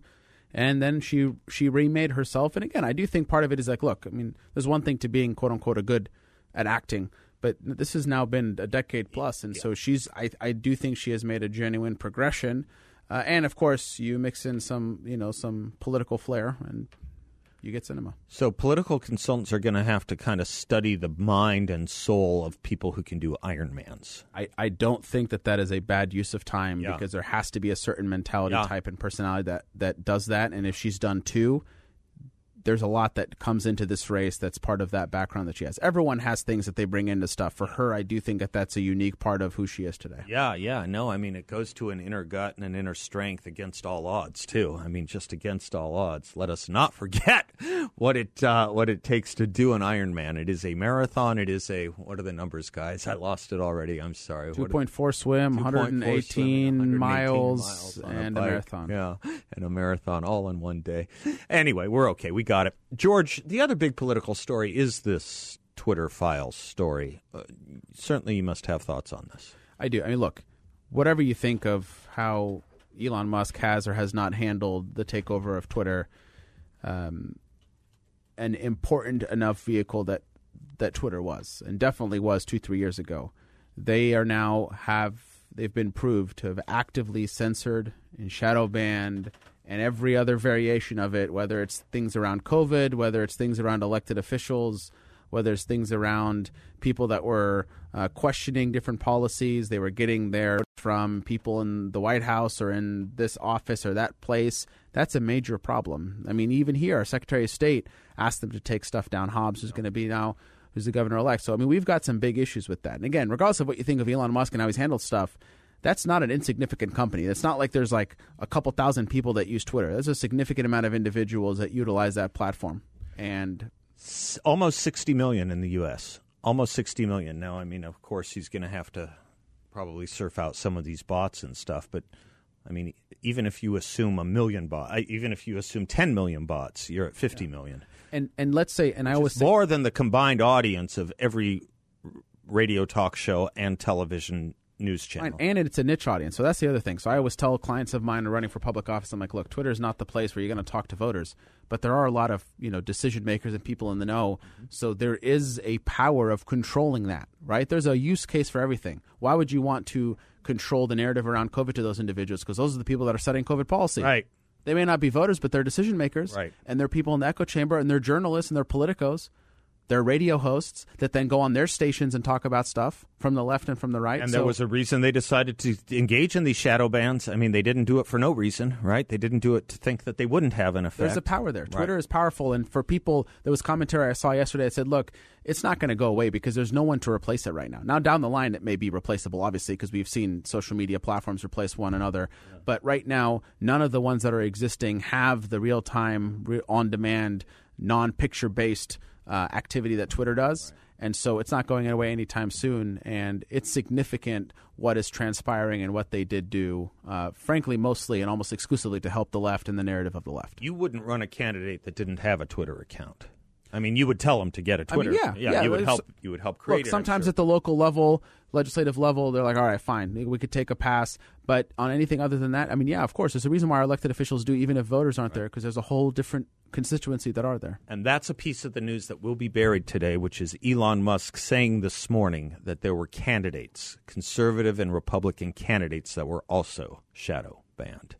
And 0.54 0.82
then 0.82 1.00
she 1.00 1.32
she 1.48 1.68
remade 1.68 2.12
herself. 2.12 2.56
And 2.56 2.64
again, 2.64 2.84
I 2.84 2.92
do 2.92 3.06
think 3.06 3.28
part 3.28 3.44
of 3.44 3.52
it 3.52 3.60
is 3.60 3.68
like, 3.68 3.82
look, 3.82 4.06
I 4.06 4.10
mean, 4.10 4.36
there's 4.54 4.68
one 4.68 4.82
thing 4.82 4.98
to 4.98 5.08
being 5.08 5.34
quote 5.34 5.52
unquote 5.52 5.78
a 5.78 5.82
good 5.82 6.08
at 6.54 6.66
acting, 6.66 7.10
but 7.40 7.56
this 7.60 7.94
has 7.94 8.06
now 8.06 8.24
been 8.24 8.56
a 8.58 8.66
decade 8.66 9.12
plus, 9.12 9.44
and 9.44 9.54
yeah. 9.54 9.62
so 9.62 9.74
she's. 9.74 10.08
I 10.14 10.30
I 10.40 10.52
do 10.52 10.76
think 10.76 10.96
she 10.96 11.10
has 11.10 11.24
made 11.24 11.42
a 11.42 11.48
genuine 11.48 11.96
progression. 11.96 12.66
Uh, 13.10 13.22
and 13.26 13.44
of 13.44 13.56
course, 13.56 13.98
you 13.98 14.18
mix 14.18 14.46
in 14.46 14.58
some, 14.58 15.00
you 15.04 15.18
know, 15.18 15.32
some 15.32 15.74
political 15.80 16.16
flair, 16.16 16.56
and 16.66 16.88
you 17.62 17.70
get 17.70 17.84
Sinema. 17.84 18.14
So 18.28 18.50
political 18.50 18.98
consultants 18.98 19.52
are 19.52 19.60
going 19.60 19.74
to 19.74 19.84
have 19.84 20.06
to 20.08 20.16
kind 20.16 20.40
of 20.40 20.48
study 20.48 20.96
the 20.96 21.08
mind 21.08 21.70
and 21.70 21.88
soul 21.88 22.44
of 22.44 22.60
people 22.62 22.92
who 22.92 23.02
can 23.02 23.20
do 23.20 23.36
Ironmans. 23.42 24.24
I, 24.34 24.48
I 24.58 24.68
don't 24.68 25.04
think 25.04 25.30
that 25.30 25.44
that 25.44 25.60
is 25.60 25.70
a 25.70 25.78
bad 25.78 26.12
use 26.12 26.34
of 26.34 26.44
time 26.44 26.80
yeah. 26.80 26.92
because 26.92 27.12
there 27.12 27.22
has 27.22 27.50
to 27.52 27.60
be 27.60 27.70
a 27.70 27.76
certain 27.76 28.08
mentality 28.08 28.56
yeah. 28.56 28.66
type 28.66 28.88
and 28.88 28.98
personality 28.98 29.44
that, 29.44 29.64
that 29.76 30.04
does 30.04 30.26
that. 30.26 30.52
And 30.52 30.66
if 30.66 30.76
she's 30.76 30.98
done 30.98 31.22
two, 31.22 31.64
there's 32.64 32.82
a 32.82 32.86
lot 32.86 33.14
that 33.14 33.38
comes 33.38 33.66
into 33.66 33.86
this 33.86 34.08
race 34.10 34.36
that's 34.36 34.58
part 34.58 34.80
of 34.80 34.90
that 34.90 35.10
background 35.10 35.48
that 35.48 35.56
she 35.56 35.64
has. 35.64 35.78
Everyone 35.82 36.20
has 36.20 36.42
things 36.42 36.66
that 36.66 36.76
they 36.76 36.84
bring 36.84 37.08
into 37.08 37.28
stuff. 37.28 37.54
For 37.54 37.66
her, 37.66 37.92
I 37.92 38.02
do 38.02 38.20
think 38.20 38.40
that 38.40 38.52
that's 38.52 38.76
a 38.76 38.80
unique 38.80 39.18
part 39.18 39.42
of 39.42 39.54
who 39.54 39.66
she 39.66 39.84
is 39.84 39.98
today. 39.98 40.22
Yeah, 40.28 40.54
yeah, 40.54 40.86
no, 40.86 41.10
I 41.10 41.16
mean 41.16 41.36
it 41.36 41.46
goes 41.46 41.72
to 41.74 41.90
an 41.90 42.00
inner 42.00 42.24
gut 42.24 42.56
and 42.56 42.64
an 42.64 42.74
inner 42.74 42.94
strength 42.94 43.46
against 43.46 43.84
all 43.86 44.06
odds 44.06 44.46
too. 44.46 44.80
I 44.82 44.88
mean, 44.88 45.06
just 45.06 45.32
against 45.32 45.74
all 45.74 45.94
odds. 45.96 46.36
Let 46.36 46.50
us 46.50 46.68
not 46.68 46.94
forget 47.02 47.50
what 47.96 48.16
it 48.16 48.42
uh, 48.42 48.68
what 48.68 48.88
it 48.88 49.02
takes 49.02 49.34
to 49.36 49.46
do 49.46 49.72
an 49.72 49.82
Ironman. 49.82 50.38
It 50.38 50.48
is 50.48 50.64
a 50.64 50.74
marathon. 50.74 51.38
It 51.38 51.48
is 51.48 51.70
a 51.70 51.86
what 51.86 52.18
are 52.18 52.22
the 52.22 52.32
numbers, 52.32 52.70
guys? 52.70 53.06
I 53.06 53.14
lost 53.14 53.52
it 53.52 53.60
already. 53.60 54.00
I'm 54.00 54.14
sorry. 54.14 54.54
Two 54.54 54.66
point 54.66 54.90
four 54.90 55.12
swim, 55.12 55.56
118, 55.56 56.96
miles, 56.96 57.98
and 57.98 58.36
a, 58.36 58.40
a 58.40 58.44
marathon. 58.44 58.88
Yeah, 58.88 59.16
and 59.52 59.64
a 59.64 59.70
marathon 59.70 60.24
all 60.24 60.48
in 60.48 60.60
one 60.60 60.80
day. 60.80 61.08
Anyway, 61.50 61.86
we're 61.86 62.10
okay. 62.10 62.30
We 62.30 62.44
got 62.44 62.51
got 62.52 62.66
it. 62.66 62.74
George, 62.94 63.42
the 63.46 63.62
other 63.62 63.74
big 63.74 63.96
political 63.96 64.34
story 64.34 64.76
is 64.76 65.00
this 65.00 65.58
Twitter 65.74 66.10
files 66.10 66.54
story. 66.54 67.22
Uh, 67.32 67.44
certainly, 67.94 68.36
you 68.36 68.42
must 68.42 68.66
have 68.66 68.82
thoughts 68.82 69.10
on 69.10 69.30
this. 69.32 69.54
I 69.80 69.88
do. 69.88 70.02
I 70.02 70.08
mean, 70.08 70.18
look, 70.18 70.44
whatever 70.90 71.22
you 71.22 71.32
think 71.32 71.64
of 71.64 72.06
how 72.10 72.62
Elon 73.02 73.28
Musk 73.28 73.56
has 73.56 73.88
or 73.88 73.94
has 73.94 74.12
not 74.12 74.34
handled 74.34 74.96
the 74.96 75.04
takeover 75.04 75.56
of 75.56 75.66
Twitter, 75.70 76.10
um, 76.84 77.36
an 78.36 78.54
important 78.54 79.22
enough 79.30 79.62
vehicle 79.62 80.04
that 80.04 80.20
that 80.76 80.92
Twitter 80.92 81.22
was, 81.22 81.62
and 81.64 81.78
definitely 81.78 82.18
was 82.18 82.44
two 82.44 82.58
three 82.58 82.78
years 82.78 82.98
ago. 82.98 83.32
They 83.78 84.12
are 84.12 84.26
now 84.26 84.68
have 84.80 85.22
they've 85.54 85.72
been 85.72 85.92
proved 85.92 86.36
to 86.40 86.48
have 86.48 86.60
actively 86.68 87.26
censored 87.26 87.94
and 88.18 88.30
shadow 88.30 88.68
banned 88.68 89.30
and 89.72 89.80
every 89.80 90.14
other 90.14 90.36
variation 90.36 90.98
of 90.98 91.14
it, 91.14 91.32
whether 91.32 91.62
it's 91.62 91.78
things 91.90 92.14
around 92.14 92.44
COVID, 92.44 92.92
whether 92.92 93.22
it's 93.22 93.36
things 93.36 93.58
around 93.58 93.82
elected 93.82 94.18
officials, 94.18 94.92
whether 95.30 95.54
it's 95.54 95.62
things 95.62 95.90
around 95.90 96.50
people 96.80 97.06
that 97.06 97.24
were 97.24 97.66
uh, 97.94 98.08
questioning 98.08 98.70
different 98.70 99.00
policies, 99.00 99.70
they 99.70 99.78
were 99.78 99.88
getting 99.88 100.30
there 100.30 100.58
from 100.76 101.22
people 101.22 101.62
in 101.62 101.90
the 101.92 102.02
White 102.02 102.22
House 102.22 102.60
or 102.60 102.70
in 102.70 103.12
this 103.16 103.38
office 103.40 103.86
or 103.86 103.94
that 103.94 104.20
place. 104.20 104.66
That's 104.92 105.14
a 105.14 105.20
major 105.20 105.56
problem. 105.56 106.26
I 106.28 106.34
mean, 106.34 106.52
even 106.52 106.74
here, 106.74 106.98
our 106.98 107.06
Secretary 107.06 107.44
of 107.44 107.50
State 107.50 107.86
asked 108.18 108.42
them 108.42 108.50
to 108.50 108.60
take 108.60 108.84
stuff 108.84 109.08
down. 109.08 109.30
Hobbs, 109.30 109.62
who's 109.62 109.72
going 109.72 109.84
to 109.84 109.90
be 109.90 110.06
now 110.06 110.36
who's 110.74 110.84
the 110.84 110.92
governor 110.92 111.16
elect. 111.16 111.44
So 111.44 111.54
I 111.54 111.56
mean, 111.56 111.68
we've 111.68 111.84
got 111.84 112.04
some 112.04 112.18
big 112.18 112.36
issues 112.36 112.68
with 112.68 112.82
that. 112.82 112.96
And 112.96 113.04
again, 113.04 113.30
regardless 113.30 113.60
of 113.60 113.68
what 113.68 113.78
you 113.78 113.84
think 113.84 114.02
of 114.02 114.08
Elon 114.08 114.32
Musk 114.32 114.52
and 114.52 114.60
how 114.60 114.68
he's 114.68 114.76
handled 114.76 115.02
stuff, 115.02 115.38
that's 115.82 116.06
not 116.06 116.22
an 116.22 116.30
insignificant 116.30 116.94
company. 116.94 117.24
It's 117.24 117.42
not 117.42 117.58
like 117.58 117.72
there's 117.72 117.92
like 117.92 118.16
a 118.38 118.46
couple 118.46 118.72
thousand 118.72 119.08
people 119.08 119.32
that 119.34 119.48
use 119.48 119.64
Twitter. 119.64 119.92
There's 119.92 120.08
a 120.08 120.14
significant 120.14 120.66
amount 120.66 120.86
of 120.86 120.94
individuals 120.94 121.58
that 121.58 121.72
utilize 121.72 122.14
that 122.14 122.32
platform. 122.32 122.82
And 123.18 123.70
almost 124.44 124.80
60 124.80 125.14
million 125.14 125.50
in 125.50 125.60
the 125.60 125.70
U.S. 125.70 126.20
Almost 126.42 126.72
60 126.72 127.06
million. 127.06 127.38
Now, 127.38 127.58
I 127.58 127.64
mean, 127.64 127.84
of 127.84 128.00
course, 128.00 128.32
he's 128.32 128.48
going 128.48 128.62
to 128.62 128.68
have 128.68 128.90
to 128.92 129.12
probably 129.70 130.06
surf 130.06 130.38
out 130.38 130.56
some 130.56 130.76
of 130.76 130.84
these 130.84 131.02
bots 131.02 131.42
and 131.42 131.56
stuff, 131.56 131.88
but 131.90 132.04
I 132.68 132.72
mean, 132.72 132.94
even 133.22 133.46
if 133.46 133.62
you 133.62 133.76
assume 133.76 134.18
a 134.18 134.24
million 134.24 134.68
bots, 134.68 135.02
even 135.08 135.32
if 135.32 135.46
you 135.46 135.58
assume 135.58 135.86
10 135.86 136.14
million 136.14 136.46
bots, 136.46 136.88
you're 136.90 137.06
at 137.06 137.16
fifty 137.16 137.44
yeah. 137.44 137.50
million. 137.50 137.84
And 138.12 138.30
and 138.38 138.54
let's 138.54 138.72
say, 138.72 138.92
and 138.92 139.08
I 139.08 139.14
always 139.14 139.34
say, 139.34 139.44
more 139.44 139.66
than 139.66 139.82
the 139.82 139.90
combined 139.90 140.40
audience 140.40 140.98
of 140.98 141.12
every 141.18 141.62
radio 142.46 142.84
talk 142.84 143.16
show 143.16 143.50
and 143.56 143.78
television 143.78 144.54
news 144.82 145.06
channel. 145.06 145.36
And 145.40 145.58
it's 145.58 145.78
a 145.78 145.84
niche 145.84 146.06
audience. 146.06 146.36
So 146.36 146.42
that's 146.42 146.60
the 146.60 146.68
other 146.68 146.80
thing. 146.80 146.98
So 146.98 147.10
I 147.10 147.16
always 147.16 147.36
tell 147.36 147.56
clients 147.58 147.94
of 147.94 148.02
mine 148.02 148.26
are 148.26 148.30
running 148.30 148.50
for 148.50 148.58
public 148.58 148.88
office, 148.88 149.12
I'm 149.12 149.20
like, 149.20 149.34
look, 149.34 149.48
Twitter 149.48 149.70
is 149.70 149.80
not 149.80 149.98
the 149.98 150.04
place 150.04 150.34
where 150.34 150.42
you're 150.42 150.52
going 150.54 150.64
to 150.64 150.70
talk 150.70 150.88
to 150.88 150.96
voters, 150.96 151.34
but 151.68 151.82
there 151.82 151.94
are 151.94 152.04
a 152.04 152.10
lot 152.10 152.30
of, 152.30 152.44
you 152.58 152.70
know, 152.70 152.80
decision 152.80 153.24
makers 153.24 153.54
and 153.54 153.64
people 153.64 153.90
in 153.92 153.98
the 153.98 154.06
know. 154.06 154.38
Mm-hmm. 154.56 154.64
So 154.70 154.94
there 154.94 155.16
is 155.16 155.60
a 155.64 155.78
power 155.78 156.30
of 156.30 156.46
controlling 156.46 157.04
that, 157.04 157.28
right? 157.44 157.68
There's 157.68 157.86
a 157.86 157.96
use 157.96 158.26
case 158.26 158.50
for 158.50 158.60
everything. 158.60 159.00
Why 159.18 159.34
would 159.34 159.52
you 159.52 159.62
want 159.62 159.86
to 159.88 160.16
control 160.42 160.86
the 160.86 160.96
narrative 160.96 161.26
around 161.26 161.52
COVID 161.52 161.74
to 161.74 161.82
those 161.82 162.00
individuals? 162.00 162.40
Because 162.40 162.56
those 162.56 162.74
are 162.74 162.78
the 162.78 162.84
people 162.84 163.06
that 163.06 163.14
are 163.14 163.18
setting 163.18 163.44
COVID 163.44 163.68
policy. 163.68 164.02
Right. 164.02 164.26
They 164.64 164.74
may 164.74 164.84
not 164.84 165.00
be 165.00 165.08
voters, 165.08 165.40
but 165.40 165.50
they're 165.50 165.64
decision 165.64 165.96
makers. 165.96 166.34
Right. 166.34 166.52
And 166.66 166.78
they're 166.78 166.88
people 166.88 167.14
in 167.14 167.20
the 167.20 167.26
echo 167.26 167.44
chamber 167.44 167.78
and 167.78 167.90
they're 167.90 168.00
journalists 168.00 168.50
and 168.50 168.56
they're 168.56 168.64
politicos. 168.64 169.28
They're 169.88 170.02
radio 170.02 170.38
hosts 170.38 170.86
that 170.98 171.12
then 171.12 171.28
go 171.28 171.40
on 171.40 171.52
their 171.52 171.66
stations 171.66 172.14
and 172.14 172.24
talk 172.24 172.44
about 172.44 172.66
stuff 172.66 173.04
from 173.18 173.34
the 173.34 173.44
left 173.44 173.68
and 173.68 173.78
from 173.78 173.92
the 173.92 174.00
right. 174.00 174.20
And 174.20 174.30
so, 174.30 174.38
there 174.38 174.46
was 174.46 174.60
a 174.60 174.66
reason 174.66 175.00
they 175.00 175.12
decided 175.12 175.58
to 175.58 175.76
engage 175.90 176.34
in 176.34 176.44
these 176.44 176.56
shadow 176.56 176.88
bans. 176.88 177.28
I 177.28 177.36
mean, 177.36 177.52
they 177.52 177.62
didn't 177.62 177.84
do 177.84 177.98
it 177.98 178.06
for 178.06 178.18
no 178.18 178.32
reason, 178.32 178.78
right? 178.82 179.08
They 179.08 179.18
didn't 179.18 179.40
do 179.40 179.54
it 179.56 179.68
to 179.68 179.78
think 179.78 180.04
that 180.04 180.16
they 180.16 180.26
wouldn't 180.26 180.54
have 180.54 180.76
an 180.76 180.86
effect. 180.86 180.98
There's 180.98 181.16
a 181.16 181.22
power 181.22 181.52
there. 181.52 181.66
Twitter 181.66 181.94
right. 181.94 181.98
is 181.98 182.06
powerful. 182.06 182.52
And 182.52 182.68
for 182.68 182.82
people, 182.82 183.28
there 183.42 183.50
was 183.50 183.62
commentary 183.62 184.08
I 184.08 184.14
saw 184.14 184.32
yesterday 184.32 184.64
that 184.64 184.72
said, 184.72 184.88
look, 184.88 185.12
it's 185.44 185.62
not 185.62 185.78
going 185.78 185.88
to 185.88 185.94
go 185.94 186.06
away 186.06 186.30
because 186.30 186.54
there's 186.54 186.72
no 186.72 186.82
one 186.82 187.00
to 187.00 187.10
replace 187.10 187.46
it 187.46 187.52
right 187.52 187.70
now. 187.70 187.80
Now, 187.82 187.98
down 187.98 188.20
the 188.20 188.28
line, 188.28 188.54
it 188.54 188.62
may 188.62 188.76
be 188.76 188.90
replaceable, 188.90 189.42
obviously, 189.42 189.74
because 189.74 189.92
we've 189.92 190.08
seen 190.08 190.44
social 190.44 190.76
media 190.76 191.00
platforms 191.00 191.44
replace 191.44 191.76
one 191.76 191.94
another. 191.94 192.28
Yeah. 192.50 192.58
But 192.64 192.84
right 192.84 193.06
now, 193.06 193.42
none 193.60 193.82
of 193.82 193.90
the 193.90 194.00
ones 194.00 194.22
that 194.22 194.32
are 194.32 194.40
existing 194.40 195.00
have 195.00 195.48
the 195.48 195.60
real 195.60 195.82
time, 195.82 196.62
on 196.68 196.90
demand, 196.90 197.44
non 197.78 198.12
picture 198.12 198.48
based 198.48 198.98
uh, 199.26 199.48
activity 199.52 199.96
that 199.96 200.10
Twitter 200.10 200.34
does. 200.34 200.72
Right. 200.72 200.78
And 201.02 201.16
so 201.16 201.40
it's 201.40 201.50
not 201.50 201.66
going 201.66 201.88
away 201.88 202.12
anytime 202.12 202.50
soon. 202.50 203.00
And 203.04 203.44
it's 203.50 203.70
significant 203.70 204.52
what 204.76 204.96
is 204.96 205.10
transpiring 205.10 205.82
and 205.82 205.92
what 205.92 206.10
they 206.12 206.22
did 206.22 206.48
do, 206.48 206.90
uh, 207.08 207.32
frankly, 207.34 207.76
mostly 207.76 208.20
and 208.20 208.30
almost 208.30 208.52
exclusively 208.52 209.00
to 209.00 209.10
help 209.10 209.32
the 209.32 209.40
left 209.40 209.68
and 209.68 209.76
the 209.78 209.82
narrative 209.82 210.14
of 210.14 210.22
the 210.24 210.30
left. 210.30 210.62
You 210.62 210.74
wouldn't 210.74 211.04
run 211.04 211.20
a 211.20 211.26
candidate 211.26 211.82
that 211.84 211.96
didn't 211.96 212.18
have 212.20 212.40
a 212.40 212.46
Twitter 212.46 212.78
account. 212.78 213.26
I 213.72 213.78
mean, 213.78 213.96
you 213.96 214.06
would 214.06 214.20
tell 214.20 214.38
them 214.38 214.50
to 214.52 214.62
get 214.62 214.80
a 214.80 214.84
Twitter. 214.84 215.10
I 215.10 215.12
mean, 215.12 215.20
yeah, 215.22 215.34
yeah, 215.36 215.52
yeah, 215.52 215.62
You 215.62 215.70
would 215.70 215.84
help. 215.84 216.00
You 216.20 216.30
would 216.30 216.40
help 216.40 216.58
create. 216.58 216.84
Look, 216.84 216.90
sometimes 216.90 217.24
sure. 217.24 217.30
at 217.30 217.36
the 217.36 217.44
local 217.44 217.76
level, 217.76 218.22
legislative 218.52 218.98
level, 218.98 219.32
they're 219.32 219.42
like, 219.42 219.56
"All 219.56 219.64
right, 219.64 219.80
fine, 219.80 220.12
we 220.28 220.38
could 220.38 220.52
take 220.52 220.68
a 220.68 220.76
pass." 220.76 221.16
But 221.46 221.68
on 221.78 221.90
anything 221.90 222.20
other 222.20 222.36
than 222.36 222.52
that, 222.52 222.70
I 222.70 222.74
mean, 222.74 222.86
yeah, 222.86 223.02
of 223.02 223.14
course, 223.14 223.32
there's 223.32 223.46
a 223.46 223.50
reason 223.50 223.70
why 223.70 223.78
our 223.78 223.84
elected 223.84 224.10
officials 224.10 224.44
do, 224.44 224.52
even 224.52 224.76
if 224.76 224.84
voters 224.84 225.18
aren't 225.18 225.30
right. 225.30 225.40
there, 225.40 225.44
because 225.46 225.62
there's 225.62 225.78
a 225.78 225.82
whole 225.82 226.10
different 226.10 226.48
constituency 226.72 227.30
that 227.32 227.44
are 227.44 227.58
there. 227.58 227.80
And 227.86 228.04
that's 228.04 228.28
a 228.28 228.34
piece 228.34 228.64
of 228.64 228.72
the 228.72 228.80
news 228.80 229.06
that 229.06 229.22
will 229.22 229.34
be 229.34 229.48
buried 229.48 229.86
today, 229.86 230.16
which 230.16 230.40
is 230.40 230.56
Elon 230.66 231.02
Musk 231.02 231.36
saying 231.36 231.80
this 231.80 232.10
morning 232.10 232.56
that 232.64 232.80
there 232.80 232.94
were 232.94 233.06
candidates, 233.06 233.98
conservative 234.06 234.80
and 234.80 234.92
Republican 234.92 235.52
candidates, 235.52 236.14
that 236.14 236.26
were 236.26 236.44
also 236.48 237.02
shadow 237.12 237.62
banned. 237.76 238.16